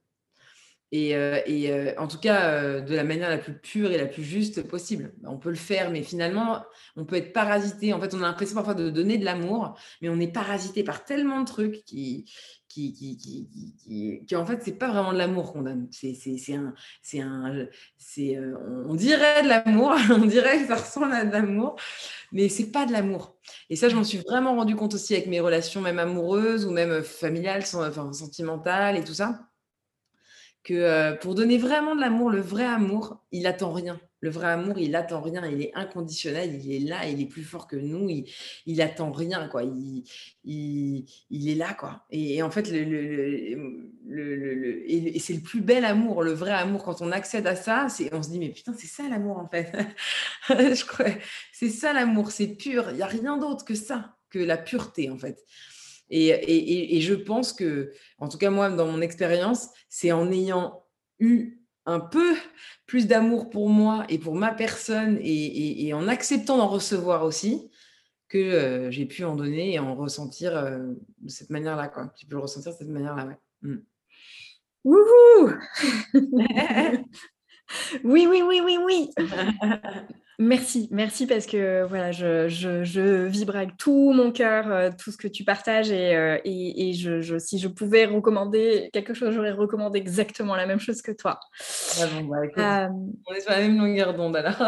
Et, 0.91 1.15
euh, 1.17 1.41
euh, 1.49 1.93
en 1.99 2.07
tout 2.07 2.19
cas, 2.19 2.51
euh, 2.51 2.81
de 2.81 2.95
la 2.95 3.05
manière 3.05 3.29
la 3.29 3.37
plus 3.37 3.59
pure 3.59 3.91
et 3.91 3.99
la 3.99 4.07
plus 4.07 4.23
juste 4.23 4.63
possible. 4.67 5.13
On 5.25 5.37
peut 5.37 5.51
le 5.51 5.57
faire, 5.57 5.91
mais 5.91 6.03
finalement, 6.03 6.65
on 6.97 7.05
peut 7.05 7.17
être 7.17 7.33
parasité. 7.33 7.93
En 7.93 8.01
fait, 8.01 8.15
on 8.15 8.19
a 8.19 8.27
l'impression 8.27 8.55
parfois 8.55 8.75
de 8.75 8.89
donner 8.89 9.19
de 9.19 9.25
l'amour, 9.25 9.79
mais 10.01 10.09
on 10.09 10.19
est 10.19 10.33
parasité 10.33 10.85
par 10.85 11.05
tellement 11.05 11.41
de 11.41 11.47
trucs 11.47 11.85
qui, 11.85 12.33
qui, 12.93 14.37
en 14.37 14.47
fait, 14.47 14.61
c'est 14.63 14.79
pas 14.79 14.89
vraiment 14.89 15.13
de 15.13 15.19
l'amour 15.19 15.53
qu'on 15.53 15.63
donne. 15.63 15.89
C'est, 15.91 16.15
un, 16.55 16.75
c'est 17.03 17.21
un, 17.21 17.67
c'est, 17.97 18.39
on 18.87 18.95
dirait 18.95 19.43
de 19.43 19.49
l'amour, 19.49 19.95
on 20.11 20.27
dirait 20.27 20.61
que 20.61 20.67
ça 20.69 20.77
ressemble 20.77 21.13
à 21.13 21.25
de 21.25 21.33
l'amour, 21.33 21.77
mais 22.33 22.49
c'est 22.49 22.71
pas 22.71 22.87
de 22.87 22.93
l'amour. 22.93 23.37
Et 23.71 23.77
ça, 23.77 23.89
je 23.89 23.97
m'en 23.97 24.05
suis 24.05 24.19
vraiment 24.19 24.55
rendu 24.57 24.77
compte 24.77 24.95
aussi 24.95 25.15
avec 25.15 25.27
mes 25.27 25.41
relations, 25.41 25.81
même 25.81 25.99
amoureuses 25.99 26.67
ou 26.67 26.71
même 26.71 27.03
familiales, 27.03 27.65
enfin, 27.75 28.13
sentimentales 28.13 28.97
et 28.97 29.05
tout 29.05 29.15
ça 29.15 29.49
que 30.69 30.75
euh, 30.75 31.15
pour 31.15 31.35
donner 31.35 31.57
vraiment 31.57 31.95
de 31.95 32.01
l'amour, 32.01 32.31
le 32.31 32.41
vrai 32.41 32.65
amour, 32.65 33.25
il 33.33 33.47
attend 33.47 33.73
rien. 33.73 33.99
Le 34.21 34.31
vrai 34.31 34.49
amour, 34.49 34.79
il 34.79 34.97
attend 34.97 35.21
rien, 35.21 35.47
il 35.47 35.63
est 35.63 35.73
inconditionnel, 35.75 36.59
il 36.61 36.73
est 36.73 36.81
là, 36.89 37.07
il 37.09 37.21
est 37.21 37.27
plus 37.27 37.45
fort 37.45 37.69
que 37.69 37.77
nous, 37.77 38.09
il, 38.09 38.25
il 38.67 38.83
attend 38.83 39.13
rien, 39.13 39.47
quoi. 39.49 39.63
Il, 39.63 41.05
est 41.31 41.55
là, 41.55 41.75
quoi. 41.75 42.05
Et, 42.11 42.43
en 42.43 42.51
fait, 42.51 42.69
et 42.73 43.57
c'est 45.21 45.35
le 45.35 45.41
plus 45.41 45.61
bel 45.61 45.85
amour, 45.85 46.23
le 46.23 46.33
vrai 46.33 46.53
amour. 46.53 46.83
Quand 46.85 47.01
on 47.01 47.13
accède 47.13 47.47
à 47.47 47.55
ça, 47.55 47.87
on 48.13 48.23
se 48.23 48.31
dit, 48.31 48.39
mais 48.39 48.51
putain, 48.51 48.75
c'est 48.77 48.89
ça 48.89 49.09
l'amour, 49.09 49.39
en 49.39 49.49
fait. 49.49 49.71
Je 50.49 50.85
crois, 50.85 51.07
c'est 51.53 51.69
ça 51.69 51.93
l'amour, 51.93 52.31
c'est 52.31 52.49
pur. 52.49 52.91
Il 52.91 52.97
n'y 52.97 53.03
a 53.03 53.07
rien 53.07 53.37
d'autre 53.37 53.65
que 53.65 53.75
ça, 53.75 54.17
que 54.31 54.39
la 54.41 54.57
pureté, 54.57 55.11
en 55.11 55.19
fait. 55.19 55.45
Et, 56.11 57.01
je 57.01 57.15
pense 57.15 57.53
que, 57.53 57.93
en 58.19 58.29
tout 58.29 58.39
cas 58.39 58.51
moi, 58.51 58.71
dans 58.71 58.87
mon 58.87 59.01
expérience, 59.01 59.69
c'est 59.89 60.13
en 60.13 60.31
ayant 60.33 60.83
eu 61.19 61.58
un 61.89 62.01
peu 62.01 62.37
plus 62.87 63.07
d'amour 63.07 63.49
pour 63.49 63.71
moi 63.71 64.05
et 64.11 64.19
pour 64.19 64.35
ma 64.35 64.53
personne 64.53 65.19
et, 65.23 65.93
en 65.95 66.07
acceptant 66.07 66.59
d'en 66.59 66.69
recevoir 66.69 67.25
aussi 67.25 67.71
que 68.29 68.37
euh, 68.37 68.91
j'ai 68.91 69.07
pu 69.07 69.25
en 69.25 69.35
donner 69.35 69.73
et 69.73 69.79
en 69.79 69.95
ressentir 69.95 70.55
euh, 70.55 70.93
de 71.23 71.31
cette 71.31 71.49
manière-là. 71.49 71.89
Quoi. 71.89 72.13
J'ai 72.17 72.27
pu 72.27 72.35
le 72.35 72.41
ressentir 72.41 72.73
de 72.73 72.77
cette 72.77 72.89
manière-là. 72.89 73.25
Ouais. 73.27 73.39
Mmh. 73.63 73.79
Wouhou 74.85 75.55
Oui, 78.05 78.27
oui, 78.31 78.43
oui, 78.43 78.61
oui, 78.63 78.79
oui. 78.85 79.11
Merci, 80.41 80.89
merci 80.93 81.27
parce 81.27 81.47
que 81.47 81.83
voilà, 81.83 82.13
je, 82.13 83.27
vibre 83.27 83.57
avec 83.57 83.77
tout 83.77 84.13
mon 84.13 84.31
cœur, 84.31 84.71
euh, 84.71 84.91
tout 84.97 85.11
ce 85.11 85.17
que 85.17 85.27
tu 85.27 85.43
partages 85.43 85.91
et, 85.91 86.15
euh, 86.15 86.39
je, 86.45 87.39
si 87.41 87.59
je 87.59 87.67
pouvais 87.67 88.05
recommander 88.05 88.89
quelque 88.93 89.15
chose, 89.15 89.35
j'aurais 89.35 89.51
recommandé 89.51 89.99
exactement 89.99 90.55
la 90.55 90.67
même 90.67 90.79
chose 90.79 91.03
que 91.03 91.11
toi. 91.11 91.41
Ah 92.01 92.05
bon, 92.07 92.29
bah, 92.29 92.85
euh, 92.85 92.89
on 93.27 93.35
est 93.35 93.41
sur 93.41 93.51
la 93.51 93.59
même 93.59 93.79
longueur 93.79 94.15
d'onde 94.15 94.37
alors. 94.37 94.63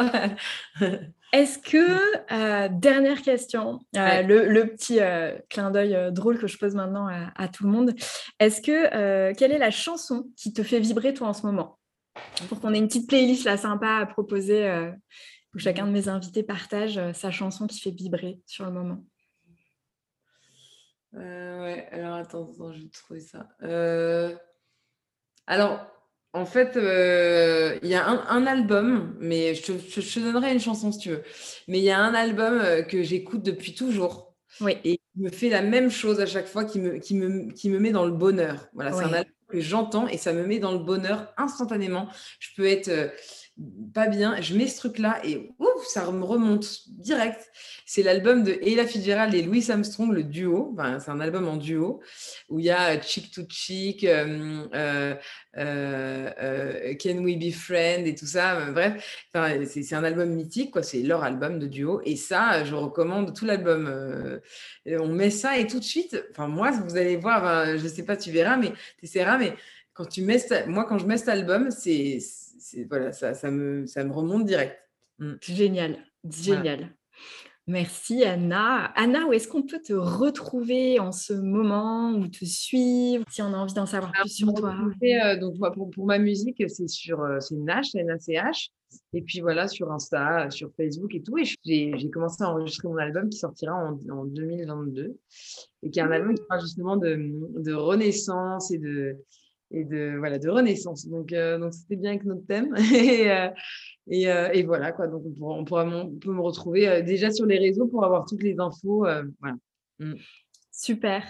Est-ce 1.32 1.60
que, 1.60 2.66
dernière 2.80 3.22
question, 3.22 3.78
le, 3.94 4.64
petit 4.64 4.98
clin 5.48 5.70
d'œil 5.70 6.10
drôle 6.10 6.40
que 6.40 6.48
je 6.48 6.58
pose 6.58 6.74
maintenant 6.74 7.06
à, 7.06 7.30
à 7.36 7.46
tout 7.46 7.62
le 7.62 7.70
monde, 7.70 7.94
est-ce 8.40 8.60
que, 8.60 9.32
quelle 9.34 9.52
est 9.52 9.58
la 9.58 9.70
chanson 9.70 10.24
qui 10.34 10.52
te 10.52 10.64
fait 10.64 10.80
vibrer 10.80 11.14
toi 11.14 11.28
en 11.28 11.32
ce 11.32 11.46
moment? 11.46 11.78
Pour 12.48 12.58
qu'on 12.60 12.74
ait 12.74 12.78
une 12.78 12.88
petite 12.88 13.08
playlist 13.08 13.44
là 13.44 13.56
sympa 13.56 13.98
à 14.00 14.06
proposer 14.06 14.68
où 15.54 15.58
chacun 15.58 15.86
de 15.86 15.92
mes 15.92 16.08
invités 16.08 16.42
partage 16.42 16.98
euh, 16.98 17.12
sa 17.12 17.30
chanson 17.30 17.66
qui 17.66 17.80
fait 17.80 17.90
vibrer 17.90 18.40
sur 18.46 18.64
le 18.64 18.72
moment. 18.72 19.04
Euh, 21.16 21.62
ouais, 21.62 21.88
alors 21.90 22.14
attends, 22.14 22.52
je 22.72 22.82
vais 22.82 22.88
trouver 22.88 23.20
ça. 23.20 23.48
Euh, 23.62 24.34
alors, 25.46 25.84
en 26.32 26.46
fait, 26.46 26.76
il 27.82 27.88
y 27.88 27.94
a 27.96 28.06
un, 28.06 28.46
album, 28.46 29.16
mais 29.18 29.56
je 29.56 29.72
te, 29.72 30.20
donnerai 30.20 30.52
une 30.52 30.60
chanson 30.60 30.92
si 30.92 30.98
tu 31.00 31.10
veux. 31.10 31.22
Mais 31.66 31.78
il 31.78 31.84
y 31.84 31.90
a 31.90 31.98
un 31.98 32.14
album 32.14 32.86
que 32.86 33.02
j'écoute 33.02 33.42
depuis 33.42 33.74
toujours. 33.74 34.36
Oui. 34.60 34.76
Et 34.84 34.98
qui 34.98 35.20
me 35.20 35.30
fait 35.30 35.48
la 35.48 35.62
même 35.62 35.90
chose 35.90 36.20
à 36.20 36.26
chaque 36.26 36.46
fois, 36.46 36.64
qui 36.64 36.78
me, 36.78 36.98
qui 36.98 37.16
me, 37.16 37.50
qui 37.50 37.68
me 37.68 37.80
met 37.80 37.90
dans 37.90 38.06
le 38.06 38.12
bonheur. 38.12 38.68
Voilà, 38.74 38.92
c'est 38.92 39.02
un 39.02 39.12
album 39.12 39.32
que 39.48 39.60
j'entends 39.60 40.06
et 40.06 40.18
ça 40.18 40.32
me 40.32 40.46
met 40.46 40.60
dans 40.60 40.70
le 40.70 40.78
bonheur 40.78 41.32
instantanément. 41.36 42.08
Je 42.38 42.50
peux 42.54 42.66
être 42.66 43.12
pas 43.92 44.06
bien. 44.06 44.40
Je 44.40 44.54
mets 44.56 44.66
ce 44.66 44.78
truc-là 44.78 45.20
et 45.24 45.50
ouf, 45.58 45.86
ça 45.86 46.10
me 46.10 46.24
remonte 46.24 46.88
direct. 46.88 47.50
C'est 47.84 48.02
l'album 48.02 48.44
de 48.44 48.58
Ella 48.62 48.86
Fitzgerald 48.86 49.34
et 49.34 49.42
Louis 49.42 49.70
Armstrong, 49.70 50.12
le 50.12 50.22
duo. 50.22 50.76
c'est 50.98 51.10
un 51.10 51.20
album 51.20 51.48
en 51.48 51.56
duo 51.56 52.00
où 52.48 52.58
il 52.58 52.66
y 52.66 52.70
a 52.70 53.00
Chick 53.00 53.30
to 53.30 53.42
Chick, 53.48 54.04
euh, 54.04 54.64
euh, 54.74 55.14
euh, 55.56 56.94
Can 57.02 57.18
We 57.18 57.36
Be 57.36 57.52
Friends 57.52 58.04
et 58.04 58.14
tout 58.14 58.26
ça. 58.26 58.70
Bref, 58.70 59.28
c'est 59.66 59.94
un 59.94 60.04
album 60.04 60.30
mythique, 60.30 60.70
quoi. 60.70 60.82
C'est 60.82 61.02
leur 61.02 61.24
album 61.24 61.58
de 61.58 61.66
duo. 61.66 62.00
Et 62.04 62.16
ça, 62.16 62.64
je 62.64 62.74
recommande 62.74 63.34
tout 63.34 63.44
l'album. 63.44 64.40
on 64.86 65.08
met 65.08 65.30
ça 65.30 65.58
et 65.58 65.66
tout 65.66 65.78
de 65.78 65.84
suite, 65.84 66.22
enfin, 66.30 66.48
moi, 66.48 66.70
vous 66.70 66.96
allez 66.96 67.16
voir, 67.16 67.76
je 67.76 67.86
sais 67.88 68.04
pas, 68.04 68.16
tu 68.16 68.30
verras, 68.30 68.56
mais 68.56 68.70
tu 68.98 69.04
essaieras, 69.04 69.38
mais 69.38 69.54
quand 69.92 70.06
tu 70.06 70.22
mets, 70.22 70.38
moi, 70.66 70.84
quand 70.84 70.98
je 70.98 71.06
mets 71.06 71.18
cet 71.18 71.28
album, 71.28 71.70
c'est 71.70 72.20
voilà, 72.88 73.12
ça, 73.12 73.34
ça, 73.34 73.50
me, 73.50 73.86
ça 73.86 74.04
me 74.04 74.12
remonte 74.12 74.44
direct. 74.44 74.76
Mmh. 75.18 75.34
Génial, 75.42 75.98
génial. 76.24 76.94
Merci 77.70 78.24
Anna. 78.24 78.86
Anna, 78.96 79.26
où 79.26 79.32
est-ce 79.32 79.46
qu'on 79.46 79.62
peut 79.62 79.80
te 79.80 79.92
retrouver 79.92 80.98
en 80.98 81.12
ce 81.12 81.32
moment 81.34 82.10
ou 82.12 82.26
te 82.26 82.44
suivre 82.44 83.24
si 83.30 83.42
on 83.42 83.52
a 83.54 83.58
envie 83.58 83.74
d'en 83.74 83.86
savoir 83.86 84.10
plus 84.10 84.28
sur 84.30 84.52
toi? 84.54 84.74
euh, 85.04 85.38
donc, 85.38 85.54
pour, 85.74 85.88
pour, 85.90 86.06
ma 86.06 86.18
musique, 86.18 86.64
c'est 86.68 86.88
sur 86.88 87.20
euh, 87.20 87.38
c'est 87.38 87.54
Nash, 87.54 87.94
N-A-C-H. 87.94 88.70
Et 89.12 89.22
puis 89.22 89.40
voilà, 89.40 89.68
sur 89.68 89.92
Insta, 89.92 90.50
sur 90.50 90.72
Facebook 90.76 91.14
et 91.14 91.22
tout. 91.22 91.38
Et 91.38 91.44
j'ai 91.64 92.10
commencé 92.10 92.42
à 92.42 92.50
enregistrer 92.50 92.88
mon 92.88 92.96
album 92.96 93.28
qui 93.28 93.38
sortira 93.38 93.72
en, 93.72 93.96
en 94.10 94.24
2022 94.24 95.16
et 95.84 95.90
qui 95.90 95.98
est 96.00 96.02
un 96.02 96.10
album 96.10 96.34
qui 96.34 96.42
parle 96.48 96.62
justement 96.62 96.96
de, 96.96 97.16
de 97.60 97.72
renaissance 97.72 98.72
et 98.72 98.78
de, 98.78 99.16
et 99.70 99.84
de 99.84 100.16
voilà 100.18 100.38
de 100.38 100.48
renaissance. 100.48 101.06
Donc 101.06 101.32
euh, 101.32 101.58
donc 101.58 101.74
c'était 101.74 101.96
bien 101.96 102.10
avec 102.10 102.24
notre 102.24 102.46
thème 102.46 102.74
et, 102.94 103.30
euh, 103.30 103.48
euh, 104.12 104.50
et, 104.52 104.62
voilà 104.62 104.92
quoi. 104.92 105.06
Donc 105.06 105.22
on, 105.40 105.64
pourra, 105.64 105.84
on, 105.84 106.10
peut 106.16 106.32
me 106.32 106.40
retrouver 106.40 107.02
déjà 107.02 107.30
sur 107.30 107.46
les 107.46 107.58
réseaux 107.58 107.86
pour 107.86 108.04
avoir 108.04 108.26
toutes 108.26 108.42
les 108.42 108.58
infos. 108.58 109.06
Mm. 109.98 110.14
Super. 110.72 111.24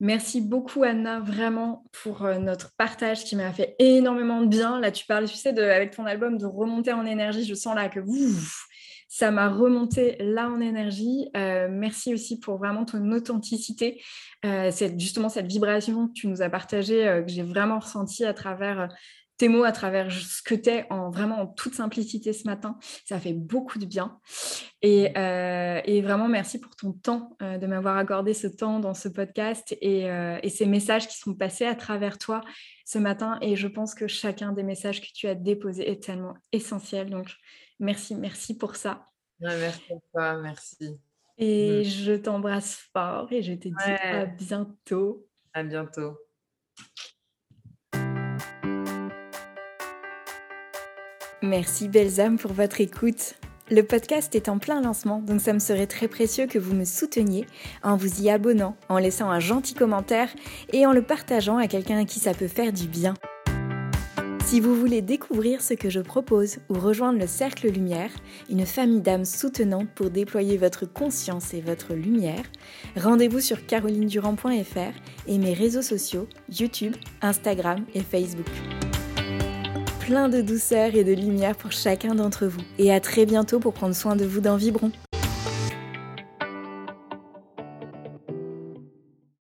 Merci 0.00 0.40
beaucoup 0.40 0.82
Anna, 0.82 1.20
vraiment 1.20 1.84
pour 2.02 2.24
notre 2.40 2.74
partage 2.76 3.24
qui 3.24 3.36
m'a 3.36 3.52
fait 3.52 3.76
énormément 3.78 4.42
de 4.42 4.48
bien. 4.48 4.80
Là, 4.80 4.90
tu 4.90 5.06
parles, 5.06 5.28
tu 5.28 5.36
sais, 5.36 5.52
de, 5.52 5.62
avec 5.62 5.94
ton 5.94 6.04
album 6.04 6.36
de 6.36 6.46
remonter 6.46 6.92
en 6.92 7.06
énergie. 7.06 7.44
Je 7.44 7.54
sens 7.54 7.76
là 7.76 7.88
que 7.88 8.00
ouf, 8.00 8.66
ça 9.14 9.30
m'a 9.30 9.48
remonté 9.48 10.16
là 10.18 10.50
en 10.50 10.60
énergie. 10.60 11.28
Euh, 11.36 11.68
merci 11.70 12.12
aussi 12.12 12.40
pour 12.40 12.58
vraiment 12.58 12.84
ton 12.84 13.12
authenticité. 13.12 14.02
Euh, 14.44 14.72
c'est 14.72 14.98
justement 14.98 15.28
cette 15.28 15.46
vibration 15.46 16.08
que 16.08 16.14
tu 16.14 16.26
nous 16.26 16.42
as 16.42 16.50
partagée, 16.50 17.06
euh, 17.06 17.22
que 17.22 17.30
j'ai 17.30 17.44
vraiment 17.44 17.78
ressentie 17.78 18.24
à 18.24 18.34
travers 18.34 18.88
tes 19.36 19.46
mots, 19.48 19.62
à 19.62 19.70
travers 19.70 20.10
ce 20.10 20.42
que 20.42 20.56
tu 20.56 20.68
es 20.68 20.86
en 20.90 21.10
vraiment 21.10 21.42
en 21.42 21.46
toute 21.46 21.74
simplicité 21.74 22.32
ce 22.32 22.42
matin. 22.48 22.76
Ça 23.04 23.20
fait 23.20 23.34
beaucoup 23.34 23.78
de 23.78 23.86
bien. 23.86 24.18
Et, 24.82 25.12
vraiment, 26.02 26.26
merci 26.26 26.58
pour 26.58 26.74
ton 26.74 26.92
temps, 26.92 27.36
de 27.40 27.66
m'avoir 27.68 27.96
accordé 27.96 28.34
ce 28.34 28.48
temps 28.48 28.80
dans 28.80 28.94
ce 28.94 29.08
podcast 29.08 29.76
et, 29.80 30.08
et, 30.42 30.48
ces 30.48 30.66
messages 30.66 31.06
qui 31.08 31.18
sont 31.18 31.34
passés 31.34 31.66
à 31.66 31.74
travers 31.74 32.18
toi 32.18 32.42
ce 32.84 32.98
matin. 32.98 33.38
Et 33.42 33.54
je 33.56 33.66
pense 33.66 33.94
que 33.94 34.06
chacun 34.06 34.52
des 34.52 34.62
messages 34.64 35.00
que 35.00 35.12
tu 35.12 35.26
as 35.26 35.34
déposés 35.34 35.88
est 35.88 36.02
tellement 36.02 36.34
essentiel. 36.52 37.10
Donc, 37.10 37.28
Merci, 37.80 38.14
merci 38.14 38.56
pour 38.56 38.76
ça. 38.76 39.08
merci 39.40 39.92
à 39.92 39.96
toi, 40.12 40.40
merci. 40.40 40.98
Et 41.38 41.80
mm. 41.80 41.84
je 41.84 42.12
t'embrasse 42.12 42.76
fort 42.92 43.32
et 43.32 43.42
je 43.42 43.54
te 43.54 43.68
dis 43.68 43.74
à 44.02 44.26
bientôt. 44.26 45.26
À 45.52 45.62
bientôt. 45.62 46.16
Merci 51.42 51.88
belles 51.88 52.20
âmes 52.20 52.38
pour 52.38 52.52
votre 52.52 52.80
écoute. 52.80 53.34
Le 53.70 53.82
podcast 53.82 54.34
est 54.34 54.48
en 54.48 54.58
plein 54.58 54.82
lancement, 54.82 55.20
donc 55.20 55.40
ça 55.40 55.54
me 55.54 55.58
serait 55.58 55.86
très 55.86 56.06
précieux 56.06 56.46
que 56.46 56.58
vous 56.58 56.74
me 56.74 56.84
souteniez 56.84 57.46
en 57.82 57.96
vous 57.96 58.22
y 58.22 58.28
abonnant, 58.28 58.76
en 58.90 58.98
laissant 58.98 59.30
un 59.30 59.40
gentil 59.40 59.74
commentaire 59.74 60.28
et 60.72 60.84
en 60.86 60.92
le 60.92 61.02
partageant 61.02 61.56
à 61.56 61.66
quelqu'un 61.66 61.98
à 61.98 62.04
qui 62.04 62.20
ça 62.20 62.34
peut 62.34 62.48
faire 62.48 62.72
du 62.72 62.86
bien. 62.86 63.14
Si 64.54 64.60
vous 64.60 64.76
voulez 64.76 65.02
découvrir 65.02 65.60
ce 65.60 65.74
que 65.74 65.90
je 65.90 65.98
propose 65.98 66.58
ou 66.68 66.74
rejoindre 66.74 67.18
le 67.18 67.26
Cercle 67.26 67.66
Lumière, 67.72 68.12
une 68.48 68.64
famille 68.66 69.00
d'âmes 69.00 69.24
soutenantes 69.24 69.88
pour 69.96 70.10
déployer 70.10 70.58
votre 70.58 70.86
conscience 70.86 71.54
et 71.54 71.60
votre 71.60 71.92
lumière, 71.94 72.44
rendez-vous 72.96 73.40
sur 73.40 73.66
carolinedurand.fr 73.66 74.92
et 75.26 75.38
mes 75.38 75.54
réseaux 75.54 75.82
sociaux 75.82 76.28
YouTube, 76.48 76.94
Instagram 77.20 77.84
et 77.94 78.00
Facebook. 78.00 78.46
Plein 79.98 80.28
de 80.28 80.40
douceur 80.40 80.94
et 80.94 81.02
de 81.02 81.14
lumière 81.14 81.56
pour 81.56 81.72
chacun 81.72 82.14
d'entre 82.14 82.46
vous. 82.46 82.62
Et 82.78 82.92
à 82.92 83.00
très 83.00 83.26
bientôt 83.26 83.58
pour 83.58 83.72
prendre 83.72 83.96
soin 83.96 84.14
de 84.14 84.24
vous 84.24 84.40
dans 84.40 84.56
Vibron. 84.56 84.92